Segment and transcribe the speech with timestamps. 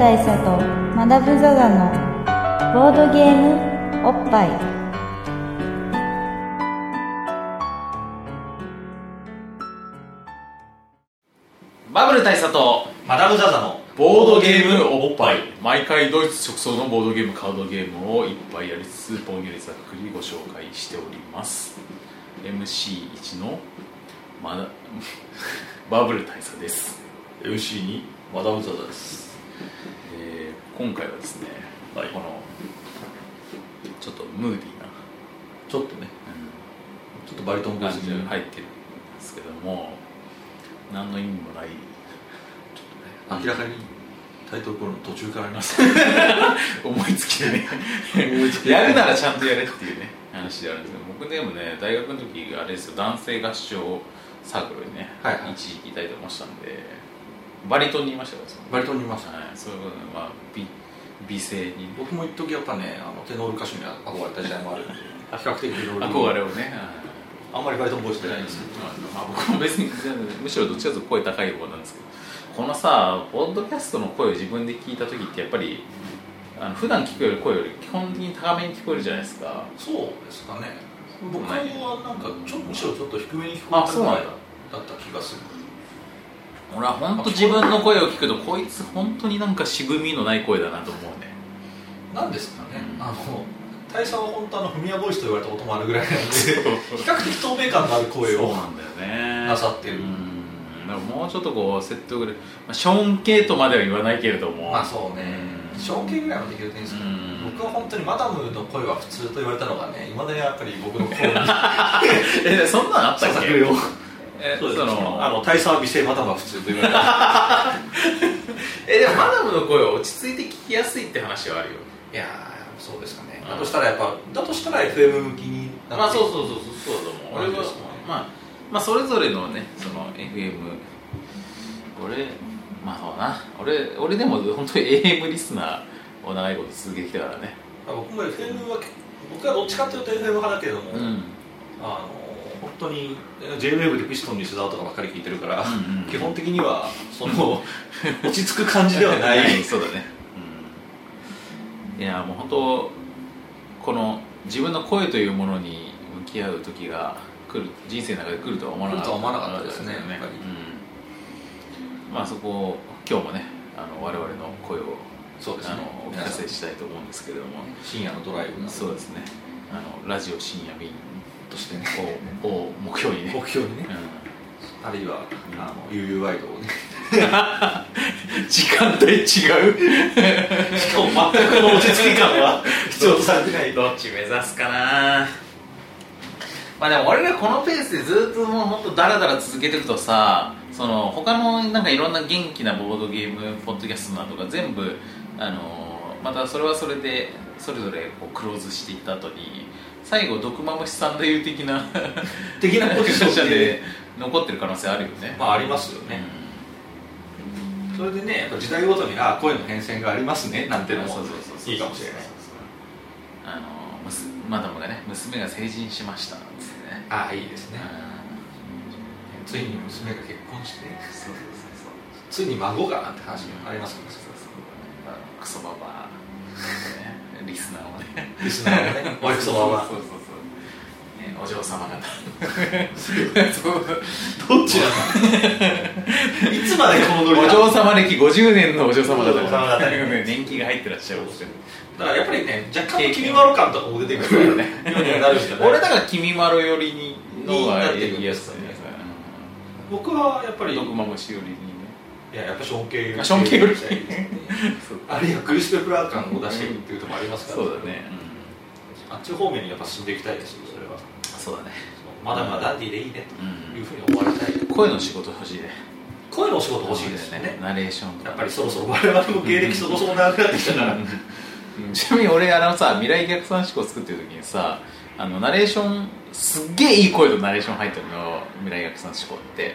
[0.00, 0.56] 大佐と
[0.96, 1.92] マダム・ザ・ザの
[2.72, 4.48] ボードゲームおっぱい。
[11.92, 15.52] バブル大佐とマダム・ザ・ザのボードゲームおっぱい。
[15.60, 21.78] 毎回ドイツ直送のボードゲームカードゲームをいっぱいやりつつぼんやりざっくりご紹介しております
[22.42, 23.58] MC1 の
[24.42, 24.66] マダ
[25.90, 26.98] バブル大佐です。
[27.42, 29.24] MC にマダム・ザ・ザです。
[29.24, 29.29] えー
[30.80, 31.48] 今回はですね、
[31.94, 32.40] はいこの
[34.00, 34.86] ちょっとムーディーな、
[35.68, 36.08] ちょっとね
[37.26, 38.72] ちょっとバリトン感じにが入ってるんで
[39.20, 39.90] すけども
[40.90, 41.68] 何の意味もない
[43.42, 43.74] 明らかに
[44.50, 45.58] タイトルコールの途中から ね。
[46.82, 47.68] 思いつきでね。
[48.64, 54.00] やるならちゃんとやれっていうね話であるんですけど僕でもね大学の時あれですよ男性合唱
[54.42, 55.52] サークルにね、はいはい。
[55.52, 56.98] 一時期いたりとかもしたんで
[57.68, 60.66] バリトンにいましたからバリトンにいますはい、そういうことでまあ美
[61.30, 61.86] 美声に。
[61.86, 64.94] ね僕も一時やっぱねあのテノール歌手に憧れた時代もあるんで。
[65.30, 66.06] 比較的いろいろ。
[66.08, 66.74] 憧れをね、
[67.52, 68.80] あんまりバリトンボイス出ないんですけど
[69.14, 69.88] まあ、僕も別に
[70.42, 72.04] むしろどっちかというと声高い方なんですけど。
[72.56, 75.84] このさポッドキャストの声を自分で聞いた時ってやっぱり
[76.60, 79.64] あの普段聞くより声より基本的に高めに聞こえるじゃないですか。
[79.78, 79.94] そう
[80.26, 80.76] ですかね。
[81.32, 81.56] 僕は
[82.02, 84.20] なんかちょむしろちょっと低めに聞こえたぐらいあそうなんだ
[84.72, 85.42] だった気がする
[86.76, 91.30] 俺は本当自分の声を聞くとこいつ本当になんか渋みのない声だなと思うね。
[92.14, 93.02] なんですかね、うん。
[93.02, 93.14] あの
[93.92, 99.46] 大佐は本当あのフミヤボイスと言われたこともあるぐらいなんで比較的透明感のある声をなんだよね。
[99.46, 99.96] なさってる。
[99.96, 100.86] うん。
[100.86, 102.32] だからもうちょっとこう説得力、
[102.66, 104.70] まあ、ショーン系とまでは言わないけれども。
[104.70, 105.24] まあそうね。
[105.74, 105.80] うん。
[105.80, 107.52] 小系ぐらいはできるといいんですけどうん。
[107.56, 111.34] 僕は本当にマダムの声は普通と言われたのがねいまだにやっぱり僕の声に
[112.46, 113.48] えそんなのあったっけ？
[114.40, 117.74] えそうですそのあの大佐は美声マダムは普通と言われた
[118.86, 121.76] えでもマダムの声は落ち着いて聞きやすいって話はあるよ。
[122.12, 123.40] いやーそうですかね。
[123.42, 123.50] うん。
[123.50, 125.96] だとしたらやっぱだとしたら FM 向きになって。
[125.96, 127.44] まあそうそうそうそうそうだと思う。
[127.50, 127.70] 俺はね。
[128.08, 128.26] まあ
[128.72, 130.54] まあそれぞれのねその FM
[132.04, 132.26] 俺
[132.84, 133.44] まあそうだな。
[133.60, 137.54] 俺俺でも本当に AM リスナーを長いこと続けてきたからね。
[137.86, 138.78] 僕も FM は
[139.32, 141.22] 僕はどっちかというと FM 派だけれども、うん。
[141.82, 142.29] あの
[142.60, 143.16] 本当に
[143.58, 147.62] JWAVE でピストンに須田とかばっかり聞いてるから、うんうん基本的にはその
[148.24, 149.62] 落ち着く感じでは ない。
[149.62, 150.04] そうだね、
[151.96, 152.90] うん、いやもう本当
[153.80, 157.16] この自分の声というものに向き合う時が
[157.48, 159.10] 来る人生の中で来るとは思わなかった。
[159.10, 160.20] 来るとは思わなかったですねよやっぱり。
[162.10, 162.78] うん、まあそこを
[163.08, 163.44] 今日もね
[163.76, 164.98] あの我々の声を
[165.38, 165.74] そうですね。
[165.74, 167.62] あのお聞かせしたいと思うんですけれども。
[167.84, 169.22] 深夜のドライブなそうですね。
[169.72, 170.90] あのラジオ深夜便
[171.50, 171.84] としてね
[172.42, 173.32] をを目標にね。
[173.34, 173.86] 目標にね。
[173.88, 175.26] うあるいは
[175.58, 176.66] あの UU ワイドをね。
[176.66, 176.70] ん
[178.48, 179.26] 時間帯違う。
[179.26, 182.62] しかも全くこの落ち着き感は。
[182.88, 185.28] 必要とされてないどっち目指すかな。
[186.80, 194.96] まあでも俺らこのペースでずっともう本当ダラダラ続けてるとさその他のなんかいろんな元気なボードゲームポッドキャストなどが全部
[195.38, 199.66] あのまたそれはそれでそれぞれこうクローズしていった後に
[200.10, 201.84] 最後毒マムシサンダユ的な
[202.60, 203.58] 的なポジションで。
[203.58, 203.82] で
[204.18, 205.36] 残ってる可能性あるよね。
[205.38, 206.20] まあありますよね、
[207.96, 212.22] それでねやっぱ時代ごとにあ声の変遷がありますねなんてのもそうそうそうそういいかもしれない。
[213.46, 213.62] あの
[214.50, 216.44] マダムがね娘が成人しましたって
[216.90, 217.06] ね。
[217.08, 217.78] ああいいですね。
[217.78, 219.46] うん。
[219.46, 220.86] ついに娘が結婚して。
[221.14, 221.94] そうそうそうそう。
[222.30, 224.10] ついに孫がなんて話もありますけど。
[224.10, 224.58] そうそう
[225.06, 226.09] あのクソババ
[227.46, 228.34] リスナーをね。
[228.42, 229.18] リスナーのね。
[229.22, 230.02] おいくそばはそうそう。
[230.02, 231.96] そう、ね、お嬢様方。
[234.48, 234.90] どっちなん
[235.58, 236.50] だ？
[236.52, 239.32] いつまでこのノリおだ嬢様歴50年のお嬢様方。
[240.24, 241.22] 年季が入ってらっしゃる
[241.98, 244.66] だからやっぱりね若干の君まろ感とかも出てくるよ ね。
[245.60, 247.16] 俺だから君まろ寄りに
[247.46, 247.98] のやつだね
[248.30, 248.60] ですよね。
[249.90, 251.69] 僕はやっぱりい毒マムシ寄りに
[252.32, 253.88] ねややっぱショーン系あショーン系よりそう
[255.08, 257.64] あるいはクリス・ペプラー感を出していくっていうところありますから。
[257.64, 258.02] そうだね、
[259.10, 260.96] あっち方面にやっぱ進んでいきたいですよそれは。
[261.22, 261.70] そうだね、
[262.24, 263.26] まだまだダンディーでいいね。
[263.40, 263.72] うん。
[263.72, 264.52] というふうに思われたい。
[264.66, 265.70] 声の仕事欲しいね。
[266.30, 267.58] 声のお仕事欲しいですよね。
[267.60, 270.94] ナレーションやっぱりそろそろ我々も芸歴そろそろ長くなってきたから。
[270.94, 271.06] うん。
[271.92, 274.80] ちなみに俺あのさ未来逆算思考作ってる時にさ
[275.18, 278.42] あのナレーションすっげえいい声とナレーション入ってるの。
[278.64, 279.74] 未来逆算思考って、はい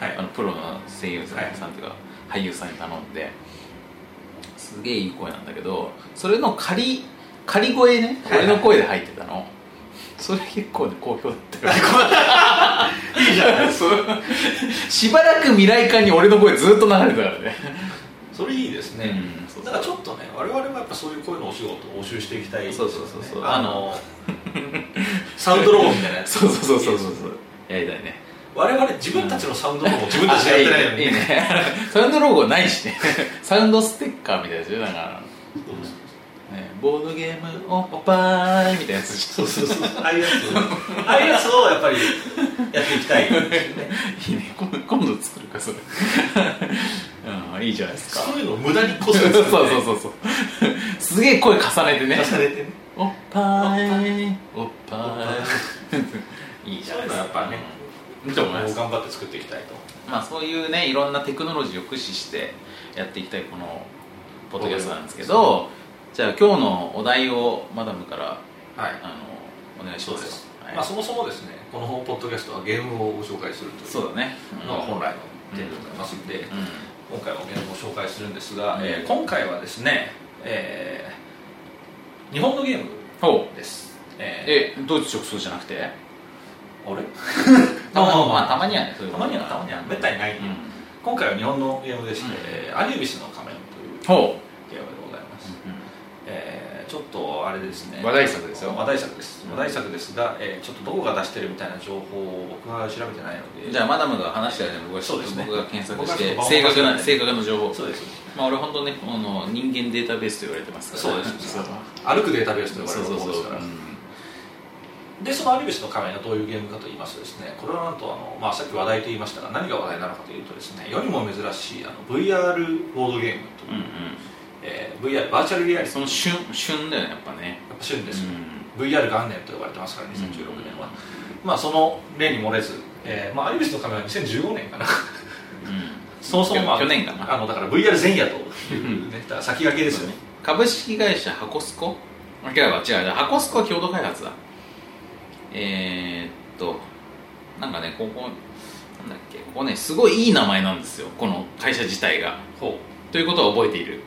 [0.00, 1.94] あのプロの声優さんっていうか、
[2.28, 3.30] 俳優さんに頼んで
[4.56, 7.04] すげえいい声なんだけどそれの仮
[7.46, 9.46] 仮声ねはい俺の声で入ってたの、
[10.18, 11.74] それ結構ね好評だったよ。
[13.16, 13.68] いいじゃない
[14.90, 17.56] しばらく未来館に俺の声ずっと流れてたからね。
[18.32, 22.72] それいいですね、うんだからちょっとね我々はやっぱそういう声のお仕事を募集していきたいね。
[22.72, 23.44] そうそうそうそう。
[23.44, 23.96] あの
[25.38, 26.38] サウンドロゴみたいなやつ。
[26.40, 27.38] そうそうそうそうそう。
[27.68, 28.20] やりたいね
[28.54, 31.26] 我々自分たちのサウンドロゴも自分たちでやってないのにいいね。
[31.92, 32.96] サウンドロゴないしね。
[33.42, 35.20] サウンドステッカーみたいなやつよなんか、
[36.52, 40.20] ね、ボードゲームおっぱいみたいなやつそうそうそうああいう。
[40.20, 40.32] やつ
[41.06, 41.96] ああいうやつをやっぱり
[42.72, 43.24] やっていきたい。
[43.26, 44.54] いいね。
[44.56, 45.76] 今度今度作るかそれ。
[47.56, 48.20] うんいいじゃないですか。
[48.20, 49.50] そういうのを無駄にこそそうそうそう
[49.84, 50.12] そうそう。
[51.00, 52.22] すげえ声重ねてね。
[52.24, 52.68] 重ねてね。
[52.96, 53.42] おっぱい。
[54.54, 54.96] おっぱ
[55.96, 56.70] い。
[56.70, 56.78] い。
[56.78, 56.84] い。
[56.84, 57.73] じゃないですかやっぱね
[58.32, 59.74] と思います頑張って作っていきたいと
[60.10, 62.54] まあそういうねいろんなテクノロジーを駆使して
[62.96, 63.84] やっていきたいこの
[64.50, 65.68] ポッドキャストなんですけど
[66.12, 68.24] じゃあ今日のお題をマダムから
[68.76, 68.90] はい。
[69.02, 70.46] あのお願いします。
[70.74, 74.36] まあ、そもそもですねこのポッドキャストはゲームをご紹介するというそうだね。
[74.66, 75.18] のが本来の
[75.56, 77.18] 点でございますので、うん。
[77.18, 78.84] 今回もゲームを紹介するんですが、うん。
[78.84, 80.12] えー今回はですね、
[80.42, 82.90] えー日本のゲーム
[83.54, 85.90] です、ええドイツ直送じゃなくて？
[86.86, 87.02] ー、あれ？
[87.92, 88.48] た ままあ。
[88.48, 89.82] たまにはねたまにはたまには。
[89.88, 90.42] めったにない、う。
[90.42, 90.56] ん。
[91.02, 94.40] 今回は日本のゲームでして、アニビスの仮面というほ
[94.70, 95.52] ゲームでございます、う
[96.26, 98.00] えーちょっとあれですね。
[98.04, 98.74] 話題作ですよ。
[98.76, 99.50] 話題作です、うん。
[99.52, 103.72] 話題作ですが、えーちょっとどこが出してるみたいな情報を僕は調べてないので。
[103.72, 105.44] じゃあマダムが話したように僕がそうですね。
[105.46, 107.74] 僕が検索し僕て正確な正確な情報。
[107.74, 108.02] そうです。
[108.36, 111.58] まあ俺本当ねこの人間データベースと言われてますからそうです
[112.04, 113.34] 歩くデータベースと呼ばそうれるそう。
[113.34, 113.60] すから
[115.22, 123.84] でそのアニビスの仮面がどういうゲームかと言いますとですねこれはなんとあの、まあ、さっき話題と言いましたが何が話題なのかというとですね世にも珍しいあの VR ボードゲームという、うんうん。
[124.62, 127.60] えー VR バーチャルリアリティその旬旬だよねやっぱね。
[127.68, 130.90] やっぱ旬です、うん VR 元年と呼ばれてますから2016年は、
[131.44, 134.86] まあその例に漏れず、えーまあ、アニビスの仮面は2015年かな。
[136.20, 137.34] そもそも、まあ、去年かな。
[137.34, 140.14] あのだから VR 前夜というねら先駆けですよね。
[140.42, 141.96] 株式会社ハコスコ？
[142.44, 143.10] あ違うわ違う違う。
[143.10, 144.30] ハコスコは共同開発だ
[145.54, 146.80] えー、っと
[147.60, 148.30] なんかねここなん
[149.08, 152.38] だっけここねすごいいい名前なんですよこの会社自体が。
[152.60, 152.78] ほ
[153.12, 153.98] ということは覚えている。
[153.98, 154.00] う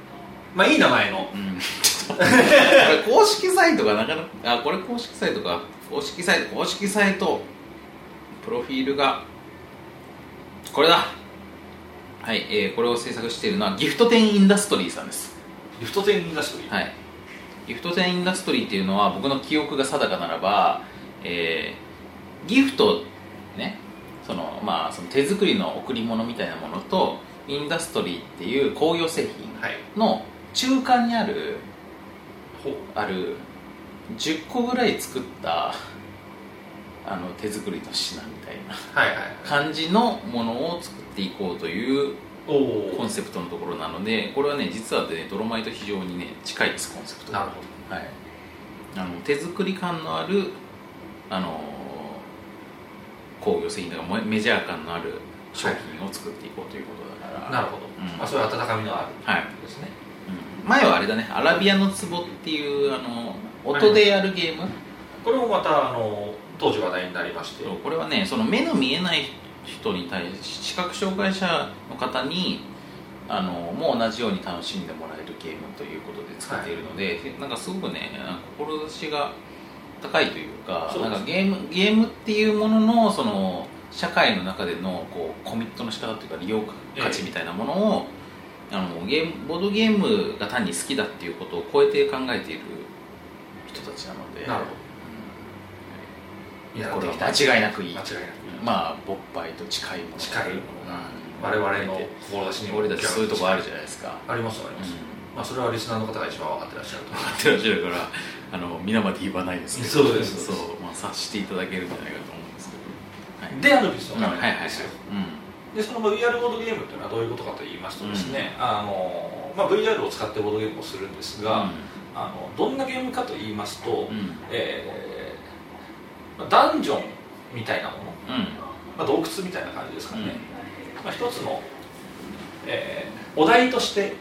[0.53, 1.29] まあいい名前の。
[1.33, 1.59] うん。
[1.81, 5.61] ちょっとこれ 公式サイトがなかなかあこれ公式サイトか。
[5.89, 7.41] 公式サイト公式サイト。
[8.43, 9.23] プロフィールが
[10.73, 11.07] これだ。
[12.21, 15.37] はい、えーこれを制作しているのはギフト店インダストリーさんです。
[15.79, 16.93] リフト店インダストリー、はい、
[17.67, 20.81] ギフト店インダストリーっていうのは僕の記憶が定かならば、
[21.23, 21.87] えー
[22.47, 23.03] ギフト
[23.57, 23.77] ね
[24.25, 27.17] そのまあその手作りの贈り物みたいなものと
[27.47, 29.77] インダストリーっていう工業製品はい。
[29.97, 30.23] の
[30.53, 31.57] 中間にある
[32.63, 32.73] ほう。
[32.95, 33.35] ある
[34.17, 35.73] 10個ぐらい作った
[37.05, 42.15] あの手作りの品みたいなはいはい感じのものを作っていこうという
[42.45, 47.39] コンセプトのところなのでこれはね実はねドロマイト非常にね近いですコンセプトが。
[47.39, 47.51] なる
[47.89, 48.07] ほはい、
[48.97, 50.51] あの手作り感のある
[51.29, 51.59] あの
[53.41, 55.15] 工業製品とかメメジャー感のある
[55.53, 58.17] 商品を作っていこうということだから、どなるほど、うん。
[58.17, 59.07] まあ、そういう温かみのある。
[59.23, 59.45] はい。
[59.61, 59.87] ですね。
[60.63, 60.69] うん。
[60.69, 61.27] 前はあれだね。
[61.31, 64.67] アラビアの壺っていうあの音でやるゲーム、
[65.23, 67.65] これもまたあの当時話題になりまして。
[67.65, 69.25] これはねその目の見えない
[69.65, 72.61] 人に対し視覚障害者の方に
[73.27, 78.11] あのもう同じように楽しんでもらえるゲームということで作っているので、なんかすごくね
[78.57, 79.33] 志が
[80.01, 86.61] 高いというかなんかゲームゲームっていうもののその社会の中でのこうコミットの仕方というか利用
[86.97, 88.05] 価値みたいなものを、
[88.71, 92.61] あのゲームボードゲームが単に好きだっていうことを超えて考えている
[93.65, 94.45] 人たちなので。
[94.45, 94.71] なるほ
[96.75, 96.79] うん。
[96.79, 97.95] いやこれは間違いなくいい。
[97.97, 100.17] 間違いなくまあ勃発と近いもの。
[100.17, 100.87] 近いもの。
[100.87, 104.17] が我々の志にも俺たちそういうとこあるじゃないですか。
[104.27, 104.93] ありますあります、
[105.37, 108.09] まあそれはリスナーの方が一番分かってらっしゃると分かってらっしゃるから
[108.51, 121.69] あの皆まで言わないですけどそうですそうまあ察していただけるんじゃないかと思うんですけど、はい、すでアヌビスの画面ですよ、うでその VR ボードゲームっていうのはどういうことかと言いますとですね、あのまあ、VR を使ってボードゲームをするんですが、
[122.15, 124.37] あのどんなゲームかと言いますと、んうん。
[124.49, 127.03] えーまあダンジョン
[127.53, 128.43] みたいなもの、うん。
[128.97, 130.35] まあ、洞窟みたいな感じですかね、
[131.03, 131.61] まあ、一つの、
[132.65, 134.15] えーお題として、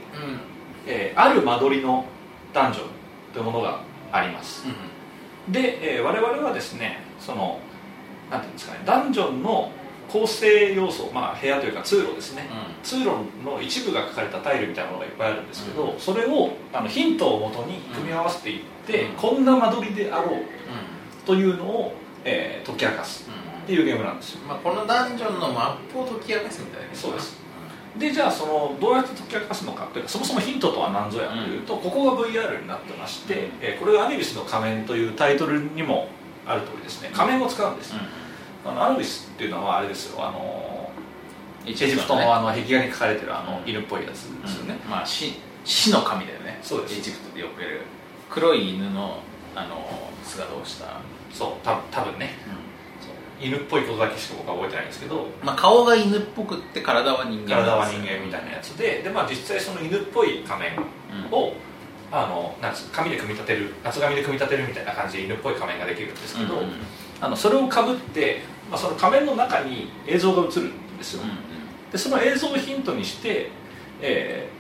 [0.87, 2.05] えーある間取りの
[2.52, 2.87] ダンジョン
[3.33, 3.81] というものが
[4.12, 4.66] あります。
[5.49, 7.59] で、えー我々はですねその
[8.31, 9.71] なんていうんですかねダンジョンの
[10.09, 12.49] 構成要素、まあ、部屋というか通路ですね、
[12.85, 13.11] 通路
[13.45, 19.16] の一部が書かれたタイルみたいなものがいっぱいあるんですけど、それをあのヒントをもとに組み合わせていって、うん。
[19.16, 20.43] こんな間取りであろうう
[21.26, 21.93] というのを、
[22.25, 23.33] えー解き明かすん。
[23.33, 24.40] っていうゲームなんですよ。
[24.47, 26.95] まあ、このダンジョンのマップを解き明かすみたいな。
[26.95, 27.36] そうです
[27.98, 36.08] でじゃあそのどうやって解き明かすのかというかそもそもヒントとは何ぞやというと、ここが VR になってまして、えーこれがアニビスの仮面というタイトルにも
[36.46, 37.10] ある通りですね。
[37.12, 37.94] 仮面を使うんです、
[38.64, 40.26] あのアヌビスっていうのはあれですよ。
[40.26, 40.90] あの
[41.66, 45.34] エジプトのあの壁画に描かれてるあの犬っぽいやつですよね、まあ死
[45.64, 46.60] 死の神だよね。
[46.62, 46.98] そうです。
[46.98, 47.80] エジプトでよくやる。
[48.30, 49.20] 黒い犬の
[49.54, 49.88] あの
[50.22, 51.00] 姿をした、
[51.32, 52.34] そうた多分ね
[53.40, 60.78] 犬っぽいことだけしか僕は覚えてないんですけどまあ、顔が犬っぽくって体は人間体は人間みたいなやつでで、まあ、実際その犬っぽい仮面
[61.31, 61.52] を、
[62.11, 66.71] あのなん紙で組み立てる厚紙で組み立てるみたいな感じで犬っぽい仮面ができるんですけど、うんうん
[67.19, 71.23] あのそれをかぶって、まあ、その仮面の中に映像が映るんですよ、
[71.90, 73.49] でその映像をヒントにして、
[74.02, 74.57] えー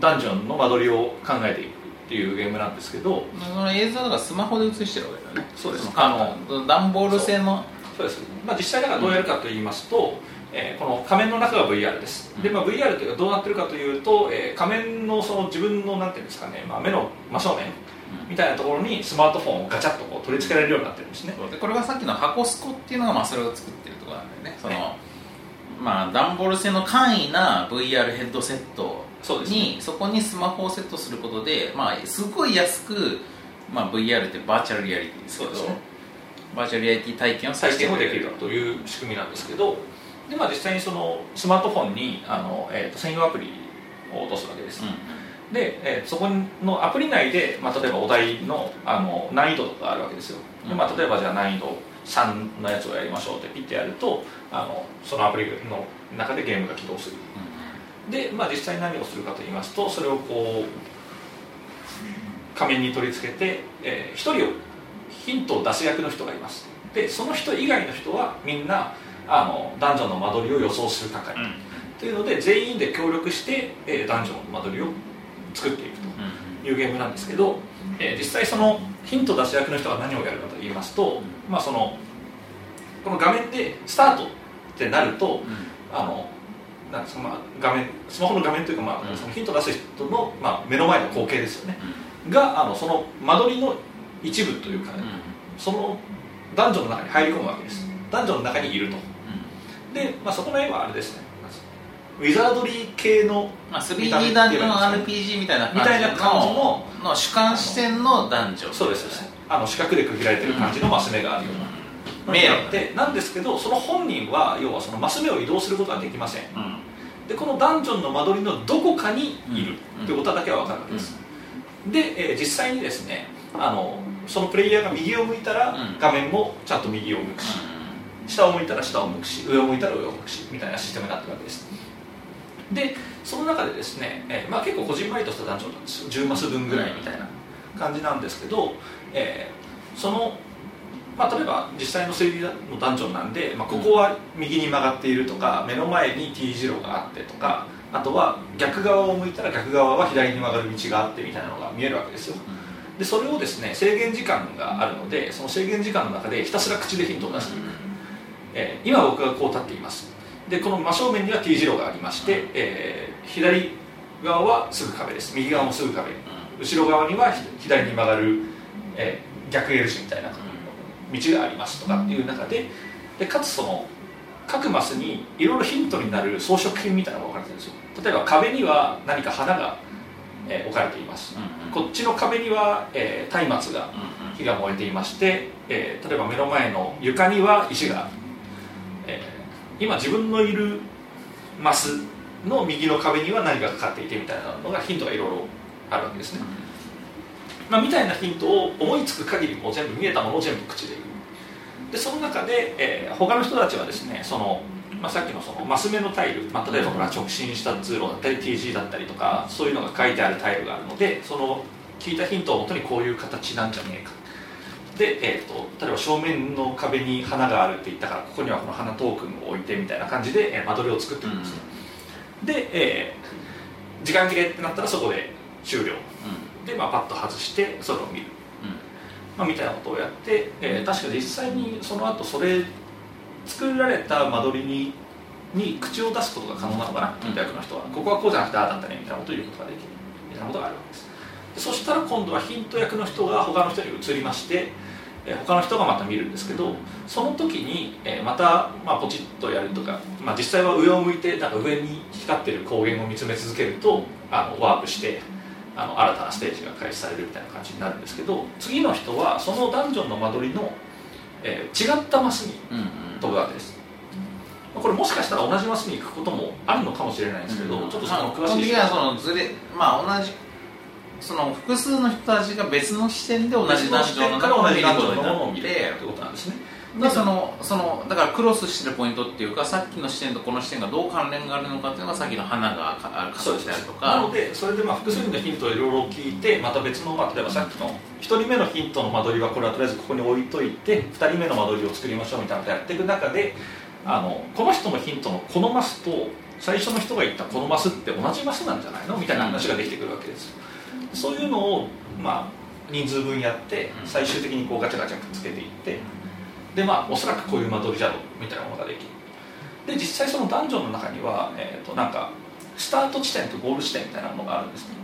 [0.00, 1.70] ダンジョンの間取りを考えていくっ
[2.08, 5.54] ていうゲームなんですけどその映像とかスマホで映してるわけだよね。
[5.54, 5.86] そうです。
[5.86, 7.64] のあの段ボール製の
[7.98, 10.14] そうです、まあ、実際だからどうやるかと言いますと、
[10.52, 17.66] えーこの仮面の中が VR です、で、まあ、VR というかどうなってるかというと、えー仮面のその自分のなんていうんですかね、まあ、目の真正面
[18.28, 21.34] みたいなところにスマートフォンをガチャッとこう取り付けられるようになってるんですね。
[21.50, 24.58] でこれがさっきの箱スコっていうのがまあそれを作ってるところなんだよね。
[24.62, 24.96] その
[25.82, 33.18] まあ段ボール製の簡易な VR ヘッドセットそうですにそこにスマホをセットすることで、まあ、すごい安く、
[33.72, 35.54] まあ、VR ってバーチャルリアリティですけど。
[35.54, 35.87] そうですね
[36.58, 38.24] バーチャルリアリティ体験を体験もできる。
[38.24, 39.76] るという仕組みなんですけど
[40.28, 43.52] で、まあ、実際にそのスマートフォンにあの、えーと専用アプリ
[44.12, 44.82] を落とすわけです、
[45.52, 46.28] で、えーそこ
[46.64, 50.38] のアプリ内で、まあ、例えばお題のあの難易度とかあるわけですよ。
[50.68, 55.84] で、まあ、例えばじゃあ難易度3のやつをやりましょうってピッてやるとあのそのアプリの
[56.16, 57.16] 中でゲームが起動する。
[58.10, 64.67] で、まあ、実際何をするかと言いますとそれをこう仮面に取り付けて、え1人を
[65.28, 68.94] ヒントを出す役の人がいますでその人以外の人はみんな
[69.26, 71.36] あのダンジョンの間取りを予想する係、
[72.00, 74.86] というので全員で協力して、えーダンジョンの間取りを
[75.52, 76.08] 作っていくと。
[76.64, 77.58] いうゲームなんですけど、
[77.98, 81.96] えー実際そのヒント出す役の人が何をやるかと言いますと、まあ、その
[83.04, 84.26] この画面でスタートっ
[84.76, 85.42] てなると
[85.92, 86.28] あの
[86.90, 89.16] なんかまあ画面スマホの画面というか、まあうん。
[89.16, 91.78] そのヒント出す人の、まあ、目の前の光景ですよね。
[92.30, 93.74] があのその間取りの
[94.22, 94.92] 一部というか、
[95.58, 95.98] その
[96.56, 97.86] ダンジョンの中に入り込むわけです。
[98.10, 98.96] ダンジョンの中にいると。
[99.92, 101.22] で、まあ、そこの絵はあれですね。
[102.20, 109.24] ウィザードリー系のまあ、見た目 3D ダンジョン RPG みたいなみたいな感じのの主観視点のダンジョンそうです。
[109.48, 116.42] あの四角で区切られてる感じのマス目があるような、迷路でなんですけどその本人は要はそのマス目を移動することはできません。
[116.56, 116.78] うん。
[117.28, 121.16] でこのダンジョンの間取りのどこかにいるうんということだけは分かるわけです、
[121.86, 125.98] で、えー実際にですねあのそのプレイヤーが右を向いたらうん。
[125.98, 127.58] 画面もちゃんと右を向くし、
[128.26, 131.66] 下を向いたら下を向くし上を向いたら上を向くしみたいなシステムになってるわけです。
[132.72, 136.10] でその中でですね、えーまあ、結構こじんまりとしたダンジョンなんですよ。
[136.10, 137.28] 10マス分ぐらいみたいな
[137.78, 138.74] 感じなんですけど、
[139.12, 139.58] えー
[139.98, 140.38] その、
[141.16, 152.36] まあ、例えば実際の 3D のダンジョンなんで、まあ、ここは右に曲がっているとか目の前に T 字路があってとかあとは逆側を向いたら逆側は左に曲がる道があってみたいなのが見えるわけですよ
[152.98, 157.64] でそれをですね制限時間があるのでその制限時間の中でひたすら口でヒントを出していく、
[158.54, 160.10] えー今僕がこう立っています。
[160.48, 163.72] でこの真正面には T 字路がありまして、えー左
[164.24, 165.36] 側はすぐ壁です。
[165.36, 166.10] 右側もすぐ壁。
[166.58, 168.40] 後ろ側にはひ左に曲がる、
[168.96, 170.36] えー逆 L 字みたいな道
[171.38, 172.66] がありますとかっていう中で
[173.18, 173.86] でかつその
[174.46, 177.74] 各マスにいろいろヒントになる装飾品みたいなのが置かれてるんですよ。
[178.02, 179.78] 例えば壁には何か花が、
[180.48, 181.36] えー置かれています。
[181.72, 183.90] こっちの壁にはえー松明が
[184.36, 188.08] 火が燃えていまして、えー例えば目の前の床には石が、
[189.06, 190.80] えー今自分のいる
[191.62, 192.00] マス
[192.46, 195.46] の右の壁には何がかかっていてみたいなのがヒントがいろいろ
[195.90, 196.40] あるわけですね、
[197.70, 201.92] まあ、みたいなヒントを思いつく限りもう全部見えたものを全部口で言う。
[201.92, 204.62] でその中で、えー他の人たちはですねその、
[205.00, 211.64] まあ、さっきのそのマス目のタイル、まあ、例えばこれは直進した通路だったり TG だったりとかそういうのが書いてあるタイルがあるのでその
[212.00, 214.12] 聞いたヒントをもとにこういう形なんじゃねえか。
[214.98, 221.58] で、えー、と例えば正面の壁に花があるって言ったからここにはこの花トークンを置いてみたいな感じで、えー間取りを作っていくんですね、
[222.44, 225.30] で、えー時間切れってなったらそこで
[225.64, 225.94] 終了。
[226.64, 228.26] で、まあ、パッと外してそれを見る、
[229.36, 232.64] まあ、みたいなことをやって、えー確か実際にその後それ
[233.48, 234.92] 作られた間取りに
[235.54, 237.82] に口を出すことが可能なのかなヒント役の人は。
[237.84, 239.88] ここはこうじゃなくてああだったねみたいなことを言うことができる。
[240.28, 241.08] みたいなことがあるわけです
[241.54, 244.68] でそしたら今度はヒント役の人が他の人に移りまして、
[245.26, 246.74] えー他の人がまた見るんですけど
[247.06, 255.20] その時に、えーまた、まあ、ポチッとやるとか、まあ、実際は上を向いてなんか上に光ってる光源を見つめ続けるとあのワープして
[255.76, 260.72] あの新たなステージが開始されるみたいな感じになるんですけど次の人はそのダンジョンの間取りの、
[261.42, 262.84] えー違ったマスにうんうん
[263.20, 263.78] 飛ぶわけです
[264.74, 268.52] これもしかしたら同じマスに行くこともあるのかもしれないんですけど、ちょっとその詳しい。
[268.52, 270.32] 基本的にはそのずれまあ同じ
[271.20, 276.56] その複数の人たちが別の視点で同じダンジョンのものを見っててるってことなんですね
[276.96, 287.90] でそのそのだからクロスしてるポイントっていうかさっきの視点とこの視点がどう関連があるのかっていうのがさっきの花がかあってあるとなかのでそれでまあ複数のヒントをいろいろ聞いてまた別の、まあ、例えばさっきの
[288.20, 293.54] 1人目のヒントの間取りはこれはとりあえずここに置いといて2人目の間取りを作りましょうみたいなことをやっていく中で
[294.04, 296.28] あのこの人のヒントのこのマスと
[296.58, 300.52] 最初の人が言ったこのマスって同じマスなんじゃないのみたいな話ができてくるわけです。
[301.12, 301.88] そういうのを、
[302.20, 304.06] まあ、人数分やってうん。
[304.06, 305.98] 最終的にこうガチャガチャくっつけていって
[306.78, 309.10] でまあおそらくこういう間取りじゃろうみたいなものができる。
[309.84, 312.30] で実際そのダンジョンの中には、えー、となんか
[312.76, 314.94] スタート地点とゴール地点みたいなものがあるんですね。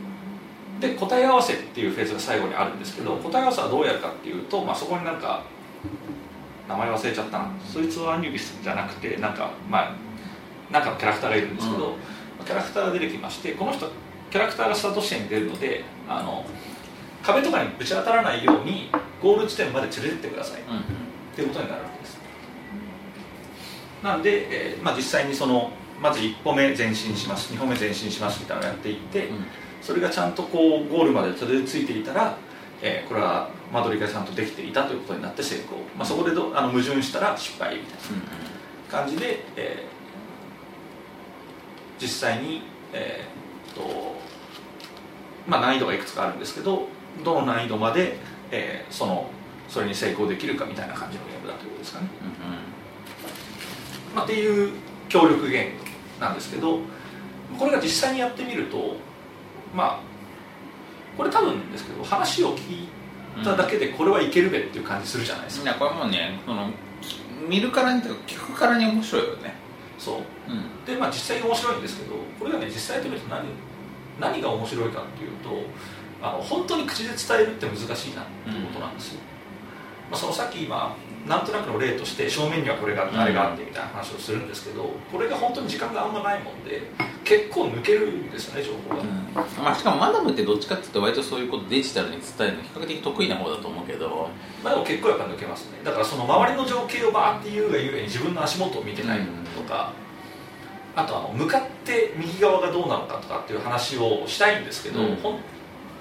[0.78, 5.42] で答え合わせっていうフェーズが最後にあるんですけど答え合わせはどうやるかっていうと、まあ、そこになんか
[6.68, 7.50] 名前忘れちゃったな。
[7.60, 9.94] そいつはアニュビスじゃなくてなんかまあ
[10.72, 12.44] なんかのキャラクターがいるんですけど、うん。
[12.44, 13.90] キャラクターが出てきましてこの人
[14.30, 16.44] キャラクターがスタート地点に出るのであの
[17.24, 18.90] 壁とかにぶち当たらないように
[19.20, 20.62] ゴール地点まで連れてってください。
[20.62, 21.03] うんうん
[21.34, 22.18] っていうことになるわけです。
[24.02, 29.44] なんで、えーまあ、実際にそのまず1歩目前進します2歩目前進しますみたいなのをやっていって、うん。
[29.82, 32.36] それがちゃんとこうゴールまでたどり着いていたら、
[32.80, 37.96] えーこれは間取りがちゃんとできていたということになって成功、まあ、そこでどあの矛盾したら失敗みたい
[38.92, 39.94] な感じで、えー
[42.00, 42.62] 実際に、
[42.92, 44.16] えーと
[45.46, 46.88] まあ、難易度がいくつかあるんですけど
[47.24, 48.18] どの難易度まで、
[48.50, 49.30] えーその
[49.74, 52.06] それに成功できるかみたいな感じのゲームだということですかね、
[54.14, 54.70] まあ、っていう
[55.08, 56.78] 協力ゲームなんですけど
[57.58, 58.94] これが実際にやってみると
[59.74, 60.00] まあ
[61.16, 62.88] これ多分ですけど話を聞い
[63.42, 66.70] ただけでこれはいけるべっていう感じするじゃないですか、いやこれもうねその
[67.48, 69.54] 見るからにというか聞くからに面白いよね。
[69.98, 70.16] そう。
[70.16, 70.84] うん。
[70.86, 73.44] でまあ実際に面白いんですけどこれがね実際やってみると何
[74.20, 75.50] 何が面白いかっていうと
[76.22, 79.20] あの本当に口で伝えるって難しいなっていうことなんですよ、
[80.14, 80.94] まあ、そのさっき今
[81.26, 86.82] なんとなくの例として正面にはこれがあってあれがあってみたいな話をするんですけどこれが本当に時間があんまないもんで
[87.24, 89.02] 結構抜けるんですよね情報が、
[89.60, 94.28] まあ、しかもマダムってどっちかっていうと割とそういうことデジタルに伝えるの比較的得意な方だと思うけど。
[94.62, 95.78] まあ、でも結構やっぱ抜けますね。
[95.82, 99.20] だからその周りの情景をバーって言うがゆえに自分の足元を見てない
[99.56, 99.92] とか、
[100.94, 105.18] あとあの向かって右側がどうなのかとかっていう話をしたいんですけど、うん。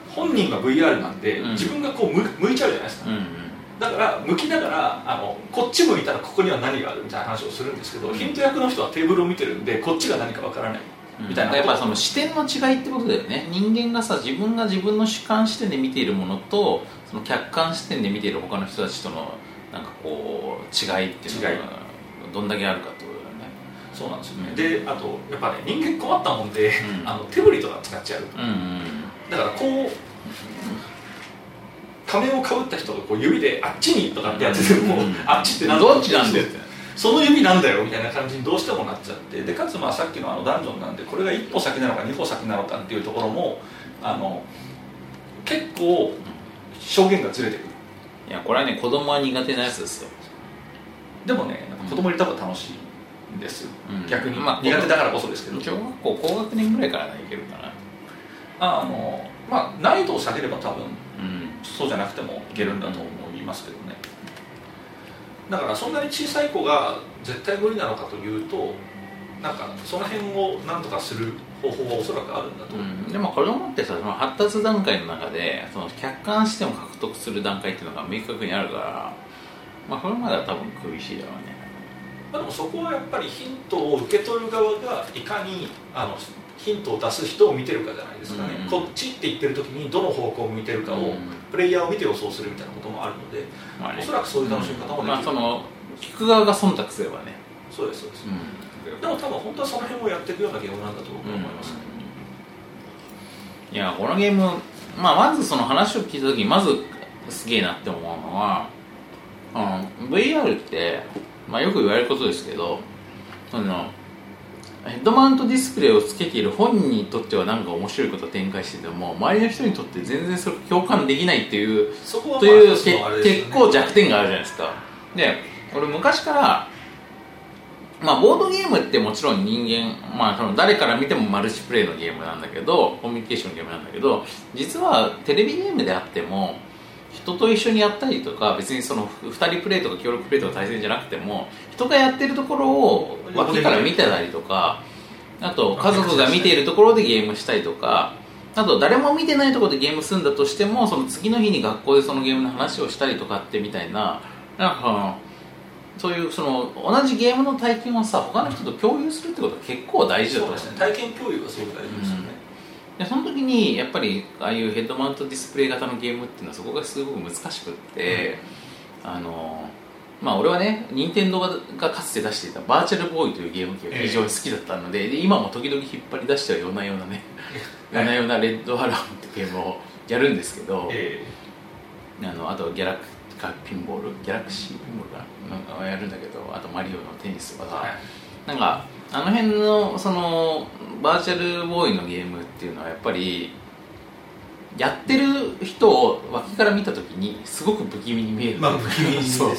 [0.09, 1.51] 本人が VR なんで、うん。
[1.51, 3.43] 自分がこう向向いちゃうじゃないですか、うんうん
[3.79, 10.81] だから向きながらあのこっち向いたらここには何があるみたいな話をするんですけど、ヒント役の人はテーブルを見てるんでこっちが何かわからない。
[11.19, 13.47] みたいなやっぱその視点の違いってことだよね。
[13.51, 19.33] 人間がさ自分が自分の主観視点で見ているものとその客観視点で見ている他の人たちとの
[19.71, 21.79] なんかこう違いっていうのが
[22.33, 23.45] どんだけあるかってことだよね。
[23.93, 24.55] そうなんですよね、うん。
[24.55, 27.07] であとやっぱね人間困ったもんで、うん。
[27.07, 28.21] あの手振りとか使っちゃう。
[28.21, 29.89] うんうんだからこう
[32.13, 35.15] 仮面をかぶった人がこう指であっちにとかってやってても、うん。
[35.25, 36.57] あっちってどっちなんだよって
[36.95, 38.43] その指なんだよみたいな感じに。
[38.43, 43.57] どうしてもなっちゃってでかつまあさっきのあのダンジョンなんでこれが一歩先なのか二歩先なのかっていうところも
[44.03, 44.43] あの
[45.43, 46.13] 結構
[46.79, 47.65] 証言がずれてくる。
[48.29, 50.09] いやこれはね子供は苦手なやつですよ。
[51.25, 54.07] でもね子供た方が楽しいんですよ、うん。
[54.07, 55.59] 逆に、まあ苦手だからこそですけど。
[55.59, 57.73] 小学校高学年ぐらいからいけるかな。
[58.59, 60.87] あのまあ難易度を下げれば多分う
[61.21, 63.95] んそうじゃなくてもいけるんだと思いますけどね。
[65.49, 68.73] だからそんなに小さい子が絶対無理なのかというと
[69.41, 72.75] なんかその辺を何とかする方法はおそらくあるんだと。
[72.75, 79.13] 思う、うん、でも子供ってさその発達段階の中でその客観視点を獲得する段階っていうのが明確にあるから
[79.89, 81.53] まあこれまでは多分苦しいだろうね。
[82.31, 86.17] まあ、でもそこはやっぱりヒントを受け取る側がいかにあの
[86.63, 91.17] ヒントを出す人を見てるかじゃないですかね、うんこっちって言ってる時にどの方向を向いてるかを、うん。
[91.51, 93.43] プレイヤーを見て予想するみたいなこともあるので、
[93.79, 93.99] まあね。
[94.01, 95.61] おそらくそういう楽しみ方もできる、まあその
[95.99, 97.35] 聞く側が忖度すればね。
[97.69, 98.01] そうです。
[98.01, 98.63] そうです、うん。
[99.01, 101.79] でも多分本当はその辺をやっていくようなゲームなんだと僕は思いますね、
[103.71, 104.41] いやこのゲーム、
[104.97, 106.83] まあ、まずその話を聞いた時にまず
[107.29, 108.67] すげえなって思うのは
[109.53, 111.03] あの VR って、
[111.47, 112.79] まあ、よく言われることですけど
[113.49, 113.89] その
[114.85, 123.41] ヘッドマウントディスプレイをつけている本人にとってはなんか面白いことを展開してても周りの人にとって全然それ共感できないっていうそこはというまあ一つのあれですよね。
[123.41, 124.73] 結構弱点があるじゃないですか。
[125.15, 125.35] で
[125.75, 126.67] 俺昔から
[128.01, 136.55] まあボードゲームってもちろん人間まあその誰から見てもマルチプレイのゲームなんだけどコミュニケーションのゲームなんだけど実はテレビゲームであっても
[137.13, 144.81] 人と一緒にやったりとか別にその2人プレイとか協力プレイとか対戦じゃなくても人がやってるところを脇から見てたりとか
[145.41, 148.13] あと家族が見ているところでゲームしたりとか
[148.55, 154.21] あと誰も見てないところでゲームするんだとしてもその次の日に学校でそのゲームの話をしたりとかってみたいな
[154.57, 155.17] なんか
[155.97, 160.57] そういうその同じゲームの体験をさ他の人と共有するってことは結構大事だと思う。
[160.57, 162.22] 体験共有がすごく大事ですよね、
[162.97, 168.37] でその時にやっぱりああいうヘッドマウントディスプレイ型のゲームっていうのはそこがすごく難しくって、
[169.03, 169.67] あの
[170.21, 177.23] まあ俺はね任天堂ががかつて出していたバーチャルボーイというゲーム機が非常に好きだったので,、で今も時々引っ張り出しては ようなようなね
[177.91, 179.77] はい夜な夜なレッドアラームってゲームを
[180.07, 181.25] やるんですけど、え
[182.21, 182.99] あのあとギャラク
[183.41, 184.09] カピンボール？
[184.23, 185.55] ギャラクシーピンボールかな？
[185.57, 187.89] なんかやるんだけどあとマリオのテニスとかさ、はい。
[188.47, 190.67] なんかあの辺のその
[191.01, 193.51] バーチャルボーイのゲームっていうのはやっぱり
[194.77, 198.59] やってる人を脇から見た時にすごく不気味に見える。
[198.59, 199.49] まあ不気味ですそう。
[199.49, 199.57] ね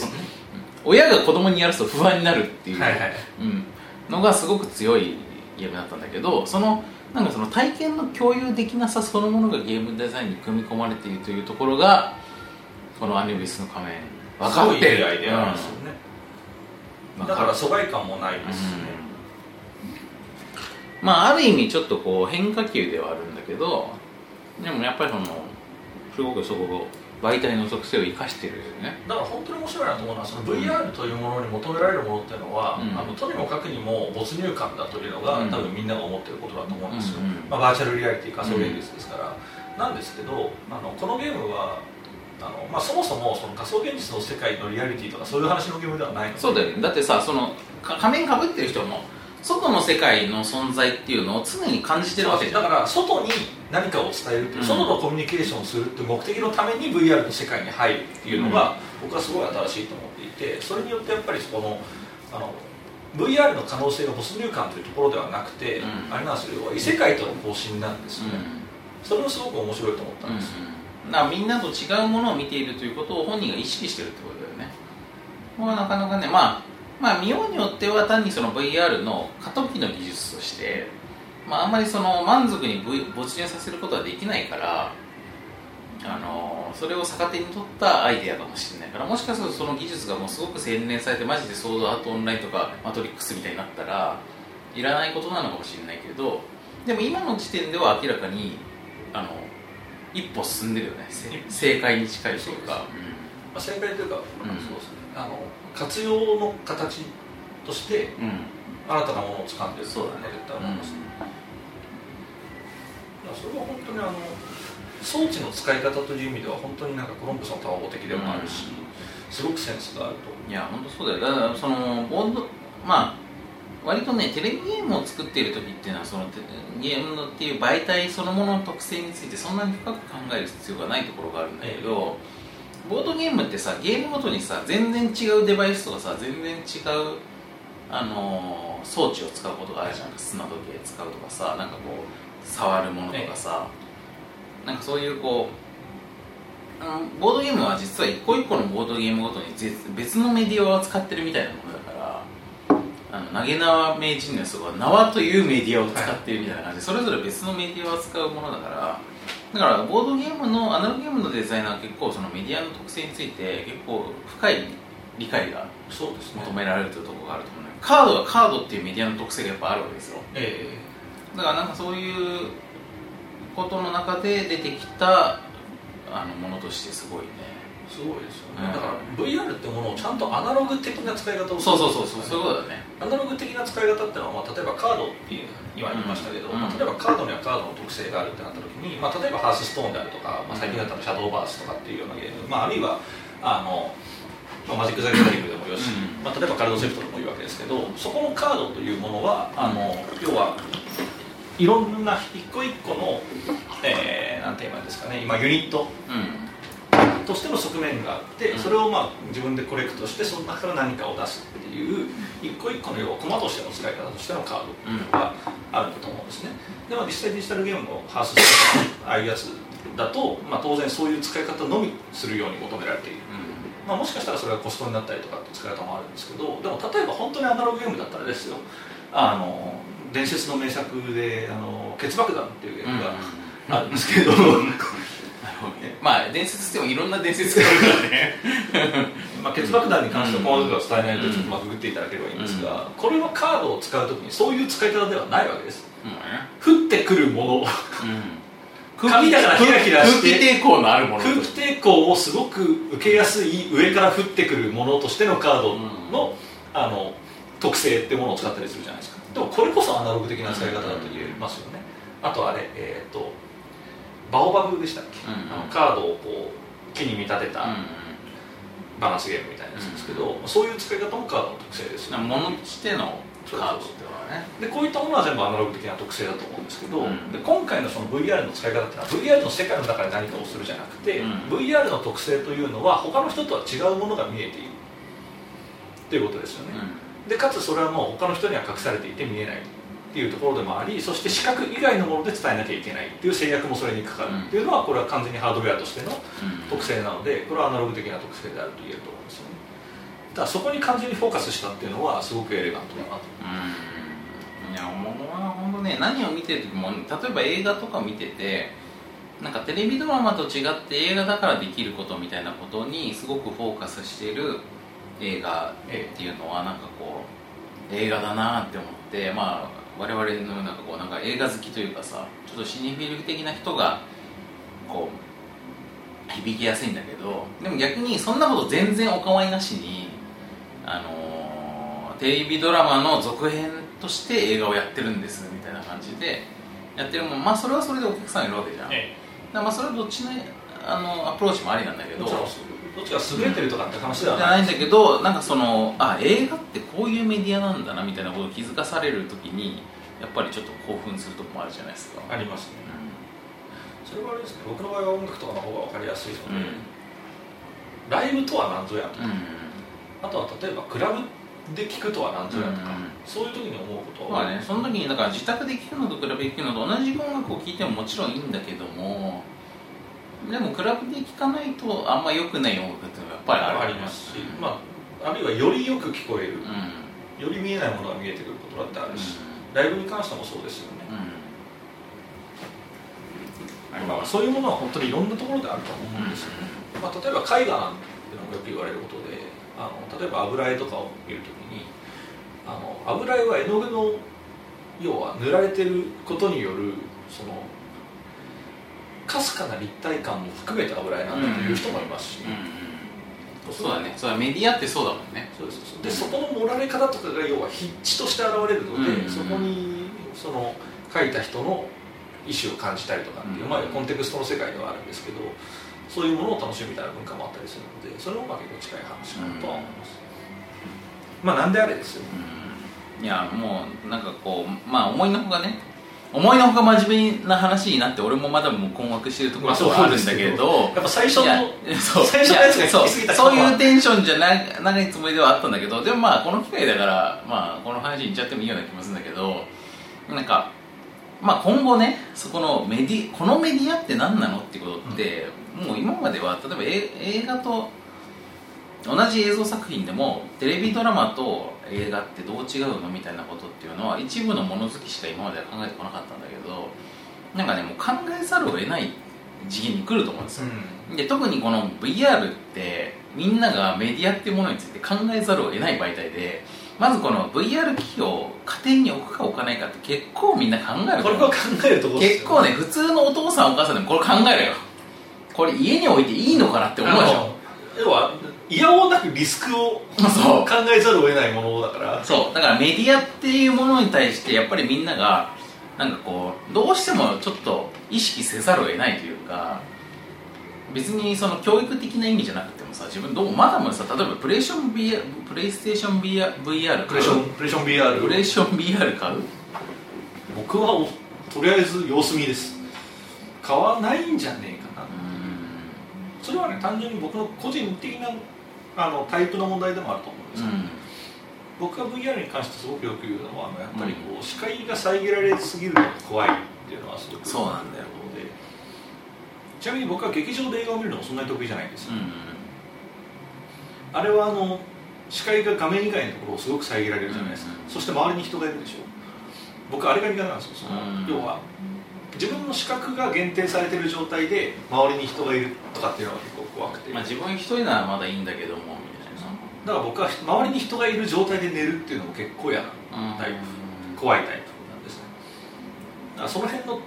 [0.84, 3.64] 親が子供にやると不安になるっていう、はいはいうん、
[4.10, 5.14] のがすごく強い
[5.56, 12.16] ゲームだったんだけどそのなんかその体験の共有できなさそのものがゲームデザインに組み込まれているというところが
[13.00, 13.94] このアニビスの仮面。
[14.38, 15.06] 分かってる。
[15.06, 15.92] アイデアなんですよね、
[17.20, 17.26] うん。
[17.26, 18.78] だから疎外感もないですしね、
[21.04, 23.90] まあある意味ちょっとこう変化球ではあるんだけど
[24.62, 25.26] でもやっぱりその
[26.16, 26.86] すごくそこを
[27.22, 29.00] 媒体の特性を生かしてるよね。
[29.08, 32.98] だから本当に面白いなと思うのはその VR というものに求められるものっていうのは、うん。
[32.98, 35.50] あのとにもかくにも没入感だというのが、うん。
[35.50, 37.26] 多分みんなが思ってることだと思うんですよ、うん。
[37.26, 39.36] うんまあ、バーチャルリアリティ仮想現実ですから、
[39.78, 41.80] なんですけどあのこのゲームは
[42.40, 46.82] あの、まあ、そもそもその仮想現実の世界のリアリティとかそういう話のゲームではないそうだよね。
[46.82, 49.00] だってさそのか仮面かぶってる人も
[49.44, 53.30] 外の世界の存在っていうのを常に感じてるわけだから外に
[53.70, 54.66] 何かを伝えるっていう、うん。
[54.66, 61.78] 外のコミュニケーションをするっていう目的のために VR の世界に入るっていうのが、僕はすごい新しいと思っていてそれによってやっぱりそこの
[62.32, 62.54] あの
[63.16, 66.14] VR の可能性が没入感というところではなくて、うん。
[66.14, 68.38] あれなんですよ異世界との交信なんですよね、
[69.02, 70.54] それもすごく面白いと思ったうんんですよ、
[71.24, 74.72] うん、みんなと違うものを見ているということを本人が意識してるってことだよね。
[75.58, 80.86] これはなかなかねまあまあ見ようによっては単にその VR の過渡期の技術として、
[81.48, 84.92] まあ、あんまりその満足にぶ没入させることはできないから
[86.04, 94.18] あのそれを逆手に取ったアイデアかもしれないからもしかするとその技術がもうすごく洗練されてマジでソードアートオンラインとかマトリックスみたいになったら
[94.74, 96.40] いらないことなのかもしれないけど
[96.86, 98.58] でも今の時点では明らかに
[99.12, 99.28] あの
[100.14, 101.06] 一歩進んでるよね。
[101.10, 102.86] せ正解に近いというか。
[103.52, 104.20] まあ、正解というか、ん。
[104.20, 104.98] そうですね。
[105.16, 105.38] あの
[105.74, 107.02] 活用の形
[107.66, 108.10] として
[108.88, 110.28] 新たなものを掴んでるそうだね。
[110.32, 111.34] 絶対思います、だか
[113.30, 114.12] らそれは本当にあの
[115.02, 118.66] 装置の使い方という意味では本当になんかコロンブスの卵的でもあるし、
[119.30, 121.20] すごくセンスがあるといや本当そうだよ。
[121.20, 122.46] だからそのボード
[122.86, 123.24] まあ
[123.84, 126.40] 割とねテレビゲームを作っている時っていうのはそのテ
[126.80, 132.16] ゲームのっていう媒体そのものの特性についてそんなに深く考える必要がないところがあるんだけど、
[132.88, 137.18] ボードゲームってさゲームごとにさ全然違うデバイスとかさ全然違う
[137.90, 140.10] あのー装置を使うことがあるじゃん。
[140.18, 143.66] 砂時計使うとかさなんかこう触るものとかさ、
[144.66, 145.48] なんかそういうこ
[146.80, 152.22] うあのボードゲームは実は一個一個のボードゲームごとにぜ別のメディアを扱ってるみたいなものだから
[153.10, 159.00] あの投げ縄名人のやつは縄というメディアを使っているみたいな感じで、それぞれ別のメディアを扱うものだから
[159.54, 164.64] だからボードゲームのアナログゲームのデザイナーは結構そのメディアの特性について結構深い
[165.16, 170.18] 理解が求められるというところがあると思うねカードはカードっていうメディアの特性がやっぱあるわけですよ。
[170.34, 170.76] え
[171.36, 172.48] だからなんかそういう
[173.54, 175.40] ことの中で出てきた
[176.12, 177.53] あのものとしてすごいねえ
[177.94, 178.72] すごいですよね、うん。
[178.74, 181.60] だから VR ってものをちゃんとアナログ的な使い方をする。
[181.62, 182.38] そうそうそうそうそう。
[182.38, 182.82] いうことだね。
[182.98, 186.60] アナログ的な使い方っていうのは、まあ、例えばカードっていう今言いましたけど、うん。
[186.60, 192.98] まあ、例えばカードにはカードの特性があるってなった時に、まあ、例えばハースストーンであるとか、まあ、最近だったらシャドーバースとかっていうようなゲーム、まあ、あるいは
[193.42, 193.94] あの、
[194.66, 196.24] まあ、マジック・ザ・ギャザリングでもよし、うん。
[196.26, 200.56] まあ、例えばカルドセプトでもいいわけですけどそこのカードというものはあの要は
[201.58, 203.20] いろんな一個一個の、
[203.84, 206.44] えー、なんて言えばいいんですかね今ユニットうん
[207.26, 208.58] としての側面があって、うん。
[208.58, 212.08] それをまあ自分でコレクトしてその中から何かを出すっていう
[212.42, 214.60] 一個一個の要は駒としての使い方としてのカー
[215.12, 215.34] ドが
[215.72, 216.50] あるんだと思うんですね。
[216.88, 219.48] で、まあ、実際デジタルゲームのハースステーションああいうやつ
[219.96, 223.18] だと、まあ、当然そういう使い方のみするように求められている。
[223.86, 228.56] まあ、もしかしたらそれがコストになったりとかって使い方もあるんですけどでも例えば本当にアナログゲームだったらですよ。
[229.12, 229.74] あの
[230.12, 233.14] 伝説の名作で「あのケツ爆弾」っていうゲームが
[233.68, 234.62] あるんですけれども、なる
[235.60, 235.96] ほどね。
[236.00, 238.34] まあ伝説ってもいろんな伝説があるからね。
[239.42, 245.84] まあ、ケツ爆弾に関しては細かくは伝えないのでちょっとまあググっていただければいいんですが、これはカードを使うときにそういう使い方ではないわけです。
[246.64, 247.66] 降ってくるもの
[248.96, 250.30] 紙だからヒラヒラして。
[250.30, 251.22] 空気抵抗のあるもの。
[251.22, 252.62] 空気抵抗をすごく
[252.92, 255.76] 受けやすい上から降ってくるものとしてのカード
[256.12, 256.34] の,、
[256.72, 257.14] あの
[257.60, 259.22] 特性ってものを使ったりするじゃないですか。
[259.34, 261.80] でもこれこそアナログ的な使い方だと言えますよね、
[262.22, 263.32] あとあれえっ、と
[264.30, 267.66] バオバブでしたっけ、うんあのカードをこう木に見立てた
[269.00, 273.18] バランスゲームみたいなやつですけど、そういう使い方もカードの特性ですよねものとしての
[273.50, 274.46] カードってことだね。
[274.60, 277.32] でこういったものは全部アナログ的な特性だと思うんですけど、うん。
[277.32, 281.30] で今回のその VR の使い方っていうのは VR の世界の中で何かをするじゃなくて、うん。
[281.50, 284.68] VR の特性というのは他の人とは違うものが見えている
[286.06, 286.74] っていうことですよね、
[287.28, 289.62] でかつそれはもう他の人には隠されていて見えない
[290.14, 294.28] っていうところでもありそして視覚以外のもので伝えなきゃいけないっていう制約もそれにかかる。
[294.46, 296.12] っていうのはこれは完全にハードウェアとしての
[296.70, 299.56] 特性なのでこれはアナログ的な特性であると言えると思うんですよね。
[300.36, 303.22] ただそこに完全にフォーカスしたっていうのはすごくエレガントだなと。
[303.42, 304.72] うん。
[304.72, 308.70] いやもう本当ね何を見てる時も例えば映画とか見てて
[309.42, 314.60] なんかテレビドラマと違って映画だからできることみたいなことにすごくフォーカスしている
[315.20, 317.22] 映画っていうのはなんかこ
[317.90, 324.00] う映画だなって思ってまあ我々のようなこうなんか映画好きというかさちょっとシネフィル的な人が
[324.88, 325.08] こ
[326.28, 330.08] う響きやすいんだけどでも逆にそんなこと全然お構いなしに
[330.84, 331.24] あのー
[332.18, 336.42] テレビドラマの続編として映画をやってるんですみたいな感じで
[336.96, 337.44] やってるもん。
[337.44, 339.00] まあそれはそれでお客さんいるわけじゃん、だか
[339.52, 340.30] らまあそれはどっちの
[340.86, 342.26] あのアプローチもありなんだけど。
[342.94, 349.82] どっちが優れてるとかって話ではじゃないんだけどなんかそのあ映画ってこういうメディアなんだなみたいなことを気づかされる時に
[350.20, 352.84] やっぱりちょっと興奮するとこもあるじゃないですか、ありますね。
[354.04, 354.62] それはあれですね。
[354.68, 356.64] 僕の場合は音楽とかの方が分かりやすいので、うん。
[358.08, 359.32] ライブとは何ぞやとか、うん。
[360.22, 369.42] あとは例えばクラブで聴くとは何ぞやとか、うんそういう時に思うことはまあね、その時にだから自宅で聴くのと比べて聴くのと同じ音楽を聴いてももちろんいいんだけども
[370.50, 374.80] でもクラブで聴かないとあんま良くない音楽っていうのはやっぱりありますし、ま
[375.24, 376.60] あ、あるいはよりよく聞こえる、うん。
[377.44, 379.38] より見えないものが見えてくることだってあるし、
[379.72, 381.14] ライブに関してもそうですよね、う
[384.04, 384.08] ん。
[384.08, 386.68] まあ、そういうものは本当にいろんなところであると思うんですよね、
[387.00, 388.04] まあ、例えば絵画なんて
[388.34, 389.38] いうのもよく言われることで
[389.78, 391.86] あの例えば油絵とかを見るときに
[392.66, 394.12] あの油絵は絵の具の
[395.00, 396.94] 要は塗られてることによる
[397.28, 397.62] その
[399.26, 402.84] かすかな立体感も含めて油絵なんだという人もいますし、うん
[403.72, 404.12] そうだね。
[404.16, 405.48] そうだメディアってそうだもんね。
[405.56, 406.02] そうです。
[406.02, 410.74] でそこの盛られ方とかが要は筆致として現れるので、うんそこにその
[411.10, 411.86] 描いた人の
[412.46, 415.38] 意思を感じたりとかっていう、うんまあ、コンテクストの世界ではあるんですけど
[416.08, 420.10] そういうものを楽しむみたいな文化もあったりするのでそれもまあ結構近い話かなとは思います、
[421.42, 422.22] まあなんであれですよ。
[423.20, 423.24] うん。
[423.24, 425.78] いやもうなんかこうまあ思いのほかね
[426.34, 431.44] 思いのほか真面目な話になって俺もまだもう困惑してるところはあるんだけど、やっぱ最初の
[431.94, 434.48] そう最初のやつがいそう行き過ぎたそういうテンションじゃな
[434.82, 439.64] ないつもりではあったんだけどでもまあこの機会だから、まあ、この話に行っちゃってもいいような気もするんだけど
[440.28, 440.70] なんか、
[441.40, 445.46] まあ、今後ねそこのメディこのメディアって何なのってことって、
[445.86, 447.90] もう今までは例えばえ映画と
[449.04, 456.88] 同じ映像作品でもテレビドラマと映画ってどう違うのみたいなことっていうのは一部の物好きしか今までは考えてこなかったんだけど
[457.54, 459.12] なんかねもう考えざるを得ない
[459.68, 460.66] 次元に来ると思うんですよ、
[461.16, 466.62] で特にこの VR ってみんながメディアっていうものについて考えざるを得ない媒体で
[466.98, 471.54] まずこの VR 機器を家庭に置くか置かないかって結構みんな考えるこれは考
[471.86, 474.72] えるところですよ結構ね普通のお父さんお母さんでもこれ考えるよ。
[475.54, 477.54] これ家に置いていいのかなって思うでしょ。
[477.98, 478.32] 要は
[478.70, 482.24] いやおうなくリスクをそう考えざるを得ないものだから。
[482.24, 482.54] そう。
[482.54, 485.54] だからメディアっていうものに対してやっぱりみんなが
[485.98, 489.80] なんかこうどうしてもちょっと意識せざるを得ないというか
[490.92, 499.42] 別にその教育的な意味じゃなくてもさ自分どうまだまださ例えばプレイステーション VR プレイステーション VR, VR プレーションプレーション VR プレーション VR 買う？
[500.56, 501.08] 僕はお
[501.52, 502.74] とりあえず様子見です。
[503.62, 505.06] 買わないんじゃねえかな。
[505.06, 505.06] う
[506.42, 508.28] それはね単純に僕の個人的な
[508.96, 510.68] あのタイプの問題でもあると思うんですよ、
[511.80, 516.52] 僕が VR に関してすごくよく言うのはやっぱりこう視界が遮られすぎるのが怖いっ
[516.88, 518.04] ていうのはすごくそうなんだよ。
[518.36, 518.50] で
[519.80, 522.12] ちなみに僕は劇場で映画を見るのもそんなに得意じゃないんですよ、
[524.12, 524.78] あれはあの
[525.28, 528.94] 視界が画面以外のところをすごく遮られるじゃないですか、うんそして周りに人がいるでしょ。
[529.90, 531.60] 僕あれが苦手なんですよその、うん要は
[532.34, 539.40] 自分の視覚が限定されてる状態で周りに人がいるとかっていうのが結構怖くて、まあ自分一人ならまだいいんだけどもみたいな。
[539.86, 542.88] だから僕は周りに人がいる状態で寝るっていうのも結構嫌な
[543.38, 543.58] タイプ。
[544.20, 545.22] 怖いタイプなんですね。
[546.34, 547.00] だからその辺の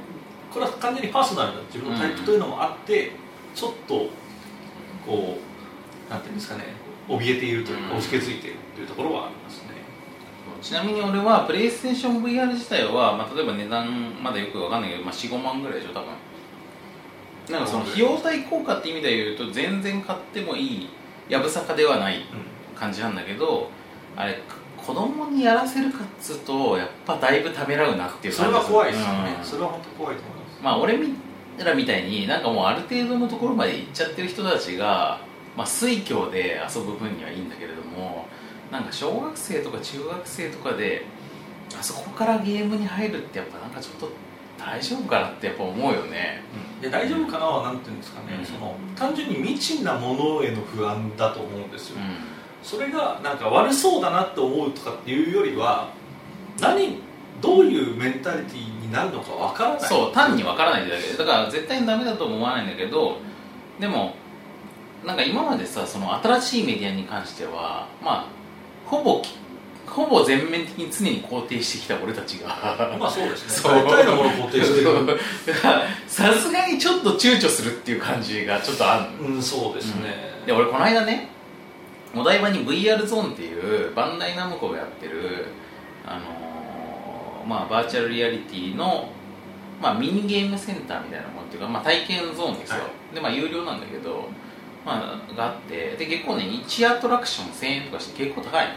[0.51, 3.12] これは完全にパーソナルな自分のタイプというのもあって、
[3.53, 4.10] ちょっと
[5.06, 5.38] こ
[6.08, 6.63] うなんていうんですかね
[7.08, 7.97] 怯えているというかうん。
[7.97, 9.77] 押しけついているというところはありますね、
[10.62, 16.10] ちなみに俺はプレイステーション VR 自体は、まあ、例えば値段まだよくわかんないけど、まあ、45万ぐらいでしょ多分
[17.50, 20.90] なんかその費用対効果って意味で言うと全然買ってもいい
[21.30, 22.26] やぶさかではない
[22.76, 23.70] 感じなんだけど
[24.16, 24.40] あれ
[24.78, 29.46] 子供にやらせるかっつうとやっぱだいぶためらうなっていうそれは怖いですよね、うん。
[29.46, 30.64] それは本当怖いと思います。
[30.64, 30.98] まあ俺
[31.58, 35.20] らみたいになんかもうある程度のところまで行っちゃってる人たちが、
[35.56, 38.28] まあ、水郷で遊ぶ分にはいいんだけれども
[38.72, 41.06] なんか小学生とか中学生とかで
[41.78, 44.12] あそこからゲームに入るってやっぱなんかちょっと
[44.58, 46.41] 大丈夫かなってやっぱ思うよね。
[46.82, 48.46] で大丈夫かなはなんていうんですかね、うん。
[48.46, 55.89] その単純に未知なものへの不安だと思うんですよ、うそれがなんか悪そうだなって思うとかっていうよりは
[56.60, 57.00] 何
[57.41, 59.80] どういうメンタリティーになるのかわからない。
[59.80, 61.17] んそう単にわからないだけ。
[61.17, 63.17] だから絶対にダメだとも思わないんだけど
[63.80, 64.15] でも
[65.06, 68.26] なんか今までさその新しいメディアに関してはまあ
[68.86, 69.22] ほぼ
[69.88, 72.47] ほぼ全面的に常に肯定してきた俺たちが。
[73.00, 73.69] まあそうですね。
[73.69, 75.19] 大体のものを肯定してる。
[76.08, 81.30] さすがにちょっと躊躇するっていう感じがちょっとあるのうんそうですね、で俺この間ね
[82.15, 85.45] お台場に VR ゾーンっていうバンダイナムコがやってる
[86.06, 89.10] あのーまあバーチャルリアリティの
[89.82, 94.30] まあミニゲームセンターみたいなものっていうか、まあ、体験ゾーンですよ、はでまあ有料なんだけど
[94.86, 98.73] まあがあってで結構ね1アトラクション1000円とかして結構高いの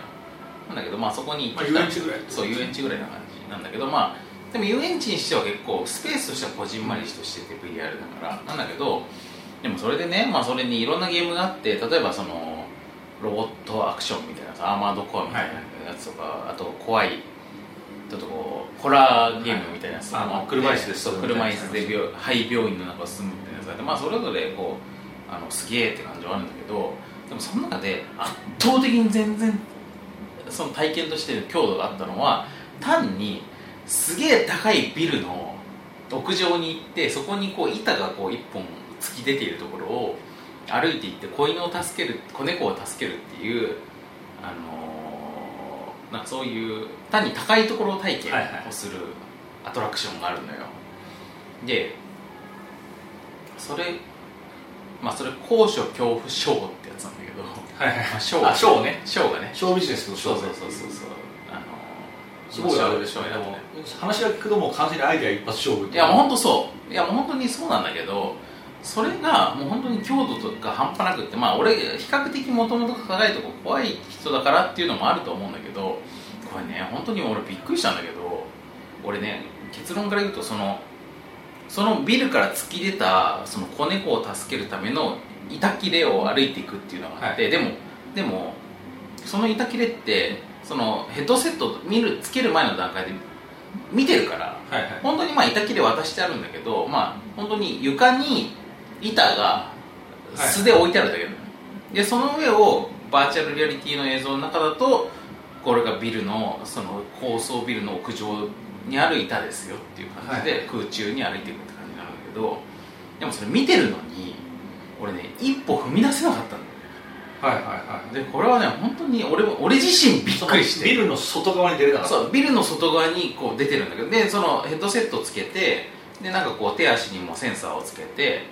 [0.70, 9.02] なんだけどまあそこに行ってきたまあ遊園地ぐらいそう遊園地ぐらいな感じなんだけどまあでも遊園地にしては結構スペースとしてはこじんまりとしてて VR だからなんだけど
[9.62, 12.64] でもそれでね、まあ、それにいろんなゲームがあって例えばその
[13.22, 17.22] ロボットアクションみたいなさアーマードコアみたいなやつとか、あと怖い
[18.08, 23.66] ちょっとこうホラーゲームみたいなやつとかもはい車椅子でそう車椅子で病廃病院の中を進むみたいなやつ。
[23.66, 24.76] があってまあそれぞれこ
[25.30, 26.94] うあのすげえって感じはあるんだけど
[27.28, 29.58] でもその中で圧倒的に全然
[30.50, 32.46] その体験としての強度があったのは
[32.80, 33.42] 単に
[33.86, 35.54] すげえ高いビルの
[36.10, 38.64] 屋上に行ってそこにこう板がこう一本
[39.00, 40.16] 突き出ているところを
[40.68, 43.76] 歩いていって子犬を助ける子猫を助けるっていう
[44.42, 48.68] あのーなんかそういう単に高いところ体験はいはい。
[48.68, 48.98] をする
[49.64, 50.58] アトラクションがあるのよ。
[51.64, 51.94] で
[53.58, 54.00] それ
[55.02, 59.00] まあそれ高所恐怖ショーってやつなんだけど、はいはいまあ、ショーあね。
[59.04, 60.44] ショーがねショービジネスのショーそう。
[60.44, 61.10] そうそうそう
[62.50, 63.58] すごいあれですショーやってね
[64.00, 66.92] 話が聞くともう完全にアイデア一発勝負いやもう本当そう。
[66.92, 68.34] いやもう本当にそうなんだけど
[68.82, 75.98] それがもう本当に強度とか半端なくってまあ俺比較的もともと高いとこ怖い人だからっていうのもあると思うんだけど
[76.52, 78.44] これね本当に俺びっくりしたんだけど
[79.04, 80.80] 俺ね結論から言うとその
[81.70, 87.70] そのビルから突き出たその子猫を助けるための板切れを歩いていくっていうのがあって、はでも
[88.14, 88.54] でも
[89.24, 93.12] その板切れってそのヘッドセット見るつける前の段階で
[93.92, 95.00] 見てるからはいはい。
[95.00, 98.50] 本当にまあ板切れ渡してあるんだけどまあ本当に床に
[99.00, 99.70] 板が
[100.34, 101.36] 素で置いてあるだけなの、
[101.94, 105.08] でその上をバーチャルリアリティの映像の中だと
[105.64, 108.48] これがビルのその高層ビルの屋上
[108.86, 112.58] にある板ですよっていう感じで空中に歩いていくって感じなんだけど
[113.18, 114.34] でもそれ見てるのに
[115.00, 116.70] 俺ね一歩踏み出せなかったんだよね
[117.40, 118.14] はいはいはい。
[118.14, 120.84] でこれはね本当に俺も俺自身びっくりして。
[120.84, 122.14] ビルの外側に出れなかった。
[122.14, 125.88] そうビルの外側にこう出てるんだけどでそのヘッドセットつけて
[126.22, 128.42] でなんかこう手足にもセンサーをつけて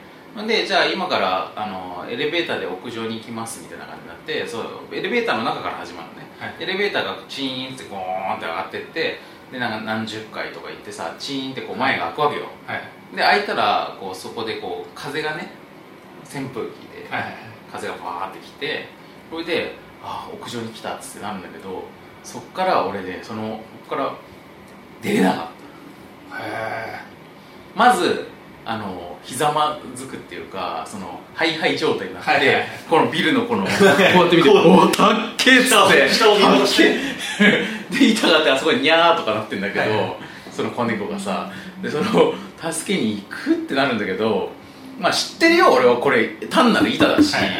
[0.47, 4.65] でじゃあ今からあのエレベーターで屋上に行きますみたいな感じになってそう
[4.95, 6.55] エレベーターの中から始まるのね、はい。
[6.61, 9.21] エレベーターがチーンってゴーンって上がってって
[9.53, 12.47] でなんか何十回とか行ってさチーンってこう前が開くわけよ。
[12.67, 13.17] はい。
[13.17, 15.51] で開いたらこうそこでこう風がね
[16.25, 17.07] 扇風機で
[17.73, 18.89] 風がバーってきて
[19.31, 21.85] それでああ屋上に来たっつってなるんだけど
[22.23, 24.13] そっから俺でそのこっから
[25.03, 25.47] 出れなかっ
[26.31, 26.45] た。
[26.45, 27.01] へ
[27.75, 28.27] まず
[28.67, 32.67] あのひざまずくっていうかそのハイハイ状態になって、はいはいはい。
[32.91, 33.95] このビルのこのこうや
[34.27, 36.09] って見て「おおたっけ!」っつって
[37.91, 40.17] で板があってあそこにニャーとかなってんだけど、はいはい。
[40.53, 44.51] その子猫がさでその助けに行くってなるんだけど
[44.99, 47.55] まあ知ってるよ俺はこれ単なる板だし、はいはい。